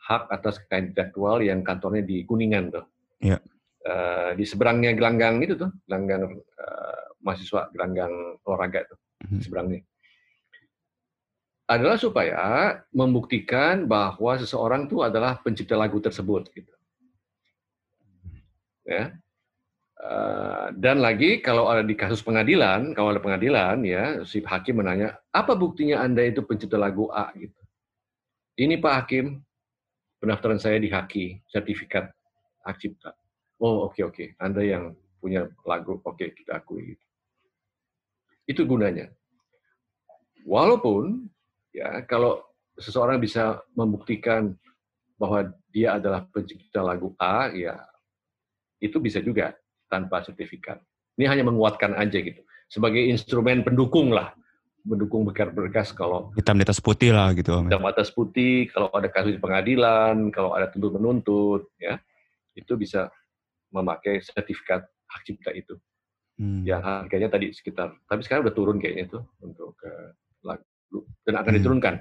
[0.00, 2.86] Hak Atas Kekayaan Intelektual yang kantornya di Kuningan tuh.
[3.20, 3.36] Iya.
[3.80, 8.12] Eh, di seberangnya gelanggang itu tuh, gelanggang eh, mahasiswa, gelanggang
[8.48, 8.98] olahraga tuh,
[9.28, 9.40] Mhm.
[9.44, 9.80] seberangnya.
[11.70, 12.40] Adalah supaya
[12.90, 16.72] membuktikan bahwa seseorang tuh adalah pencipta lagu tersebut gitu.
[18.82, 19.14] Ya.
[20.00, 25.20] Eh, dan lagi kalau ada di kasus pengadilan, kalau ada pengadilan ya, si hakim menanya,
[25.28, 27.60] apa buktinya Anda itu pencipta lagu A gitu.
[28.56, 29.44] Ini Pak Hakim,
[30.20, 32.08] pendaftaran saya di HAKI, sertifikat
[32.64, 33.12] hak cipta.
[33.60, 36.96] Oh oke oke, Anda yang punya lagu, oke kita akui.
[36.96, 37.04] Gitu.
[38.56, 39.12] Itu gunanya.
[40.48, 41.28] Walaupun
[41.76, 42.40] ya kalau
[42.80, 44.56] seseorang bisa membuktikan
[45.20, 47.84] bahwa dia adalah pencipta lagu A, ya
[48.80, 49.59] itu bisa juga
[49.90, 50.78] tanpa sertifikat.
[51.18, 52.40] Ini hanya menguatkan aja gitu.
[52.70, 54.32] Sebagai instrumen pendukung lah.
[54.80, 59.36] Mendukung berkas-berkas kalau Hitam di atas putih lah gitu hitam atas putih, kalau ada kasus
[59.36, 62.00] di pengadilan, kalau ada tuntut menuntut, ya
[62.56, 63.12] itu bisa
[63.76, 65.76] memakai sertifikat hak cipta itu.
[66.40, 66.64] Hmm.
[66.64, 70.16] Yang harganya tadi sekitar, tapi sekarang udah turun kayaknya itu untuk eh,
[70.48, 71.58] lagu dan akan Hmm.
[71.60, 71.94] diturunkan,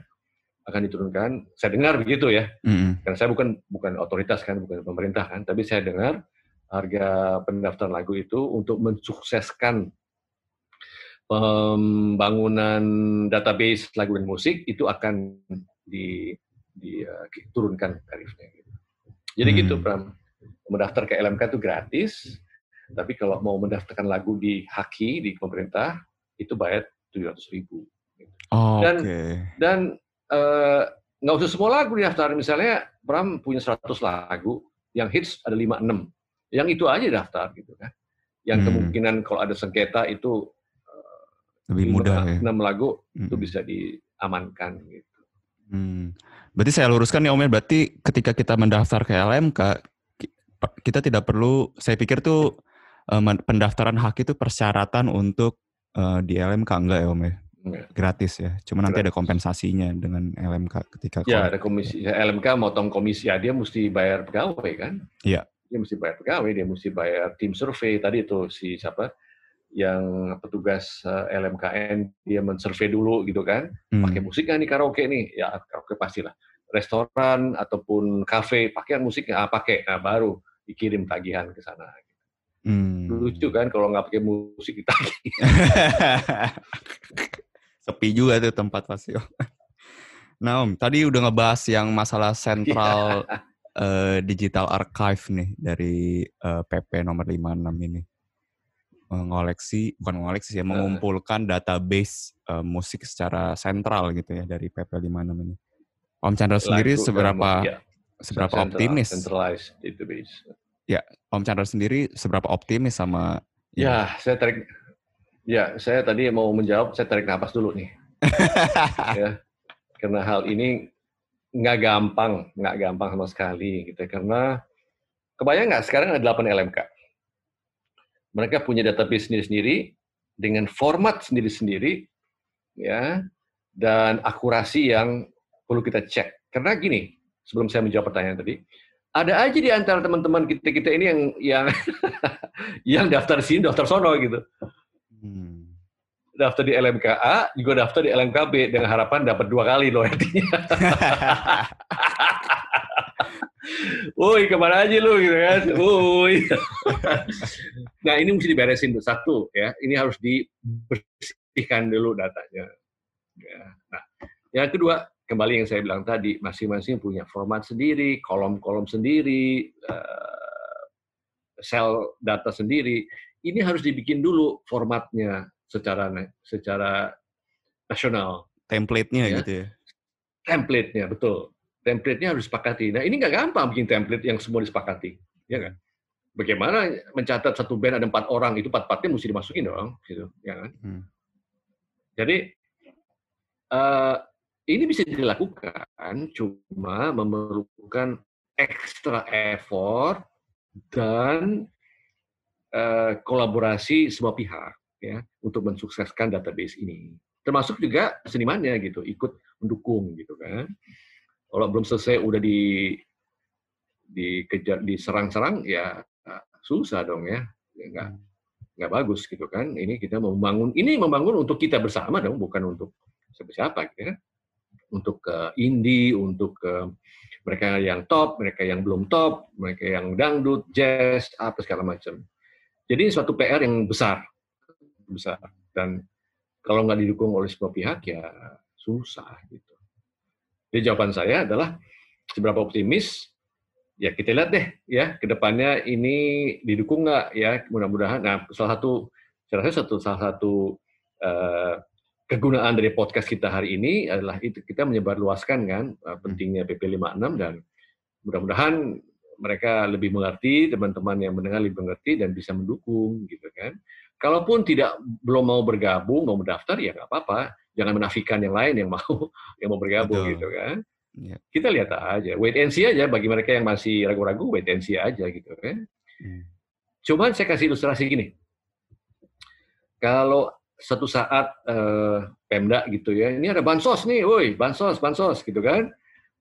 [0.72, 1.30] akan diturunkan.
[1.60, 3.04] Saya dengar begitu ya, Mm-mm.
[3.04, 6.24] karena saya bukan bukan otoritas kan, bukan pemerintah kan, tapi saya dengar
[6.70, 7.08] harga
[7.44, 9.90] pendaftaran lagu itu untuk mensukseskan
[11.26, 12.82] pembangunan
[13.30, 15.38] database lagu dan musik itu akan
[15.86, 16.34] di
[16.80, 18.48] diturunkan tarifnya.
[18.56, 18.72] gitu.
[19.36, 19.60] Jadi Hmm.
[19.60, 20.02] gitu, Pram.
[20.70, 22.12] Mendaftar ke LMK itu gratis,
[22.94, 26.00] tapi kalau mau mendaftarkan lagu di Haki di pemerintah
[26.40, 27.84] itu bayar 700 ribu.
[28.54, 29.22] Oh, Dan- Oke.
[29.60, 29.80] Dan
[30.30, 30.84] eh,
[31.20, 32.38] nggak usah semua lagu didaftar.
[32.38, 34.62] Misalnya Pram punya 100 lagu,
[34.94, 36.06] yang hits ada 5-6.
[36.50, 37.94] Yang itu aja daftar gitu kan.
[38.42, 38.68] Yang Hmm.
[38.72, 40.50] kemungkinan kalau ada sengketa itu
[41.70, 42.42] Lebih mudah ya.
[42.42, 43.44] 6 lagu itu Mm-mm.
[43.46, 45.20] bisa diamankan gitu.
[45.70, 46.18] Hmm.
[46.58, 49.60] Berarti saya luruskan nih Om ya, berarti ketika kita mendaftar ke LMK,
[50.18, 50.34] ki-
[50.82, 52.58] kita tidak perlu, saya pikir tuh
[53.06, 55.62] eh, pendaftaran hak itu persyaratan untuk
[55.94, 57.34] eh, di LMK enggak ya Om ya?
[57.94, 58.58] Gratis ya.
[58.66, 63.38] Cuma nanti ada kompensasinya dengan LMK ketika Ya ada komisi ya, LMK motong komisi ya
[63.38, 65.06] dia mesti bayar pegawai kan?
[65.22, 65.46] Iya.
[65.70, 69.14] Dia mesti bayar pegawai, dia mesti bayar tim survei tadi itu si siapa
[69.70, 73.70] yang petugas eh, LMKN dia mensurvei dulu gitu kan.
[73.94, 74.06] Hmm.
[74.06, 75.24] pakai musik nggak nih karaoke nih?
[75.38, 76.34] Ya karaoke pastilah.
[76.70, 79.38] Restoran ataupun kafe pakai musik nggak?
[79.38, 79.86] Ah, pakai.
[79.86, 81.86] Nah baru dikirim tagihan ke sana.
[82.66, 83.10] Hmm.
[83.10, 85.14] Lucu kan kalau nggak pakai musik ditagih.
[87.86, 89.18] Sepi juga tuh tempat pasti.
[90.40, 93.28] Nah Om, tadi udah ngebahas yang masalah sentral
[93.80, 98.02] eh, digital archive nih dari eh, PP nomor 56 ini.
[99.10, 104.92] Mengoleksi, bukan mengoleksi sih, ya, mengumpulkan database eh, musik secara sentral gitu ya dari PP
[105.00, 105.56] 56 ini.
[106.20, 107.80] Om Chandra sendiri seberapa ya,
[108.20, 109.08] seberapa central- optimis?
[109.16, 110.34] Centralized database.
[111.32, 113.40] Om Chandra sendiri seberapa optimis sama
[113.78, 114.66] Ya, saya tarik.
[115.46, 117.90] Ya, saya tadi mau menjawab, saya tarik nafas dulu nih.
[119.20, 119.40] ya,
[119.98, 120.92] karena hal ini
[121.50, 124.02] nggak gampang, nggak gampang sama sekali gitu.
[124.06, 124.62] Karena
[125.38, 126.78] kebayang nggak sekarang ada 8 LMK.
[128.38, 129.98] Mereka punya database sendiri-sendiri
[130.38, 132.06] dengan format sendiri-sendiri,
[132.78, 133.26] ya,
[133.74, 135.26] dan akurasi yang
[135.66, 136.54] perlu kita cek.
[136.54, 138.54] Karena gini, sebelum saya menjawab pertanyaan tadi,
[139.10, 141.66] ada aja di antara teman-teman kita kita ini yang yang
[142.98, 144.40] yang daftar sini, daftar sono gitu.
[145.10, 145.69] Hmm.
[146.40, 150.56] Daftar di LMKA, juga daftar di LMKB dengan harapan dapat dua kali loh artinya.
[154.16, 155.62] Woi, ke mana aja lu gitu kan?
[155.76, 156.48] Woi.
[158.08, 159.76] nah, ini mesti diberesin tuh satu ya.
[159.84, 162.72] Ini harus dibersihkan dulu datanya.
[163.36, 163.60] Ya.
[163.92, 164.04] Nah,
[164.56, 170.84] yang kedua, kembali yang saya bilang tadi, masing-masing punya format sendiri, kolom-kolom sendiri, eh,
[171.60, 173.04] sel data sendiri.
[173.44, 176.10] Ini harus dibikin dulu formatnya secara
[176.42, 177.14] secara
[177.86, 179.38] nasional Template-nya Ya.
[179.42, 179.66] gitu ya.
[180.44, 185.62] template-nya betul template-nya harus disepakati nah ini nggak gampang bikin template yang semua disepakati ya
[185.62, 185.74] kan
[186.34, 190.58] bagaimana mencatat satu band ada empat orang itu empat empatnya mesti dimasukin dong gitu ya
[190.58, 191.02] kan Hmm.
[192.16, 192.38] jadi
[193.70, 194.16] eh,
[194.68, 195.86] ini bisa dilakukan
[196.34, 198.18] cuma memerlukan
[198.54, 200.26] extra effort
[200.90, 201.66] dan
[202.70, 210.14] eh, kolaborasi semua pihak ya untuk mensukseskan database ini termasuk juga senimannya gitu ikut mendukung
[210.20, 210.68] gitu kan
[211.50, 212.94] kalau belum selesai udah di
[214.10, 216.04] dikejar diserang-serang ya
[216.62, 217.48] susah dong ya
[217.80, 218.10] Ya, nggak
[218.80, 219.76] nggak bagus gitu kan.
[219.76, 222.96] Ini kita membangun, ini membangun untuk kita bersama dong, bukan untuk
[223.32, 224.14] siapa-siapa gitu ya.
[224.92, 226.92] Untuk ke indie, untuk ke
[227.48, 232.20] mereka yang top, mereka yang belum top, mereka yang dangdut, jazz, apa segala macam.
[232.90, 234.26] Jadi suatu PR yang besar,
[235.12, 235.40] besar.
[235.74, 236.04] Dan
[236.62, 238.24] kalau nggak didukung oleh semua pihak ya
[238.76, 239.74] susah gitu.
[240.70, 241.78] Jadi jawaban saya adalah
[242.30, 243.34] seberapa optimis
[244.00, 248.22] ya kita lihat deh ya ke depannya ini didukung nggak ya mudah-mudahan.
[248.22, 249.10] Nah salah satu
[249.50, 250.54] saya rasa satu salah satu
[251.26, 251.76] uh,
[252.30, 257.42] kegunaan dari podcast kita hari ini adalah itu kita menyebarluaskan kan uh, pentingnya PP 56
[257.42, 257.54] dan
[258.22, 258.74] mudah-mudahan
[259.40, 263.74] mereka lebih mengerti, teman-teman yang mendengar lebih mengerti dan bisa mendukung gitu kan.
[264.20, 267.56] Kalaupun tidak belum mau bergabung, mau mendaftar ya nggak apa-apa.
[267.72, 269.32] Jangan menafikan yang lain yang mau
[269.64, 270.32] yang mau bergabung Betul.
[270.36, 270.76] gitu kan.
[271.20, 271.38] Ya.
[271.52, 275.00] Kita lihat aja, wait and see aja bagi mereka yang masih ragu-ragu, wait and see
[275.00, 275.88] aja gitu kan.
[276.20, 276.44] Hmm.
[277.04, 278.36] Cuman saya kasih ilustrasi gini.
[280.00, 285.60] Kalau satu saat uh, Pemda gitu ya, ini ada bansos nih, woi bansos, bansos gitu
[285.60, 285.92] kan,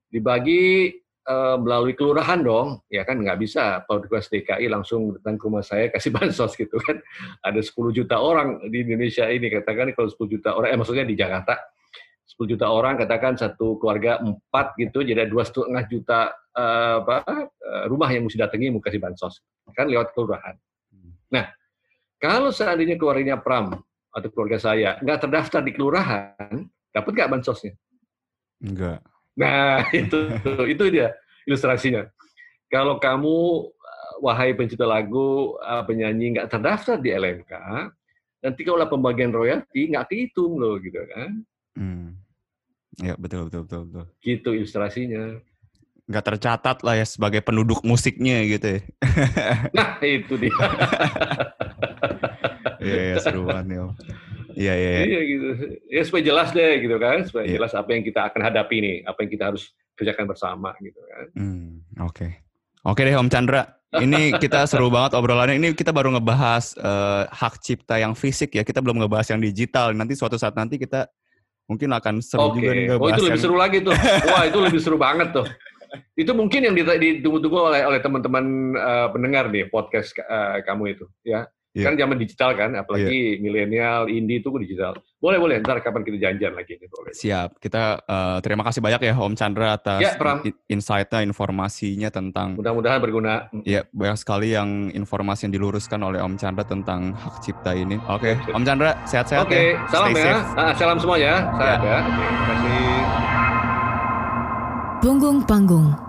[0.07, 0.95] dibagi
[1.29, 5.93] uh, melalui kelurahan dong, ya kan nggak bisa petugas DKI langsung datang ke rumah saya
[5.93, 6.97] kasih bansos gitu kan,
[7.45, 11.13] ada 10 juta orang di Indonesia ini katakan kalau 10 juta orang, eh maksudnya di
[11.13, 11.55] Jakarta
[12.29, 17.83] 10 juta orang katakan satu keluarga empat gitu, jadi dua setengah juta uh, apa, uh,
[17.89, 19.41] rumah yang mesti datangi mau kasih bansos
[19.73, 20.55] kan lewat kelurahan.
[21.29, 21.49] Nah
[22.21, 23.75] kalau seandainya keluarganya Pram
[24.13, 27.73] atau keluarga saya nggak terdaftar di kelurahan, dapat nggak bansosnya?
[28.61, 29.01] Enggak.
[29.39, 30.19] Nah, itu
[30.67, 31.15] itu dia
[31.47, 32.11] ilustrasinya.
[32.67, 33.37] Kalau kamu
[33.71, 37.53] eh, wahai pencipta lagu, eh, penyanyi nggak terdaftar di LMK,
[38.43, 41.31] nanti kalau pembagian royalti nggak kehitung loh gitu kan.
[41.79, 42.19] Hmm.
[42.99, 44.05] Ya betul betul betul betul.
[44.19, 45.39] Gitu ilustrasinya.
[46.09, 48.81] Nggak tercatat lah ya sebagai penduduk musiknya gitu ya.
[49.77, 50.51] nah itu dia.
[52.79, 53.91] Iya, ya, seru banget nih Om.
[54.59, 55.01] Iya, iya, iya.
[55.05, 55.47] Iya gitu.
[55.87, 57.55] Ya supaya jelas deh gitu kan, supaya yeah.
[57.59, 59.63] jelas apa yang kita akan hadapi nih, apa yang kita harus
[59.99, 61.25] kerjakan bersama gitu kan.
[61.35, 62.15] Hmm, oke.
[62.15, 62.31] Okay.
[62.87, 63.67] Oke deh Om Chandra,
[63.99, 65.59] ini kita seru banget obrolannya.
[65.59, 68.63] Ini kita baru ngebahas uh, hak cipta yang fisik ya.
[68.63, 69.91] Kita belum ngebahas yang digital.
[69.91, 71.09] Nanti suatu saat nanti kita
[71.67, 72.55] mungkin akan seru okay.
[72.55, 73.03] juga nih ngebahas.
[73.03, 73.43] Oh itu lebih yang...
[73.43, 73.93] seru lagi tuh.
[74.31, 75.45] Wah itu lebih seru banget tuh.
[76.13, 78.45] Itu mungkin yang ditunggu-tunggu oleh oleh teman-teman
[78.77, 81.49] uh, pendengar nih podcast uh, kamu itu ya.
[81.69, 81.85] Yeah.
[81.85, 83.41] Kan zaman digital kan, apalagi yeah.
[83.45, 84.97] milenial, indie itu digital.
[85.21, 85.61] Boleh, boleh.
[85.61, 86.81] Ntar kapan kita janjian lagi.
[86.81, 87.13] Nih, boleh.
[87.13, 87.61] Siap.
[87.61, 92.57] Kita uh, terima kasih banyak ya Om Chandra atas yeah, ya, insight-nya, informasinya tentang...
[92.57, 93.53] Mudah-mudahan berguna.
[93.69, 98.01] Ya, banyak sekali yang informasi yang diluruskan oleh Om Chandra tentang hak cipta ini.
[98.09, 98.53] Oke, okay.
[98.55, 99.77] Om Chandra, sehat-sehat okay.
[99.77, 99.85] ya.
[99.85, 100.37] Oke, salam Stay ya.
[100.57, 101.35] Ah, salam semua ya.
[101.53, 101.85] Sehat yeah.
[101.85, 101.97] ya.
[102.01, 102.81] Terima kasih.
[104.99, 106.08] Punggung Panggung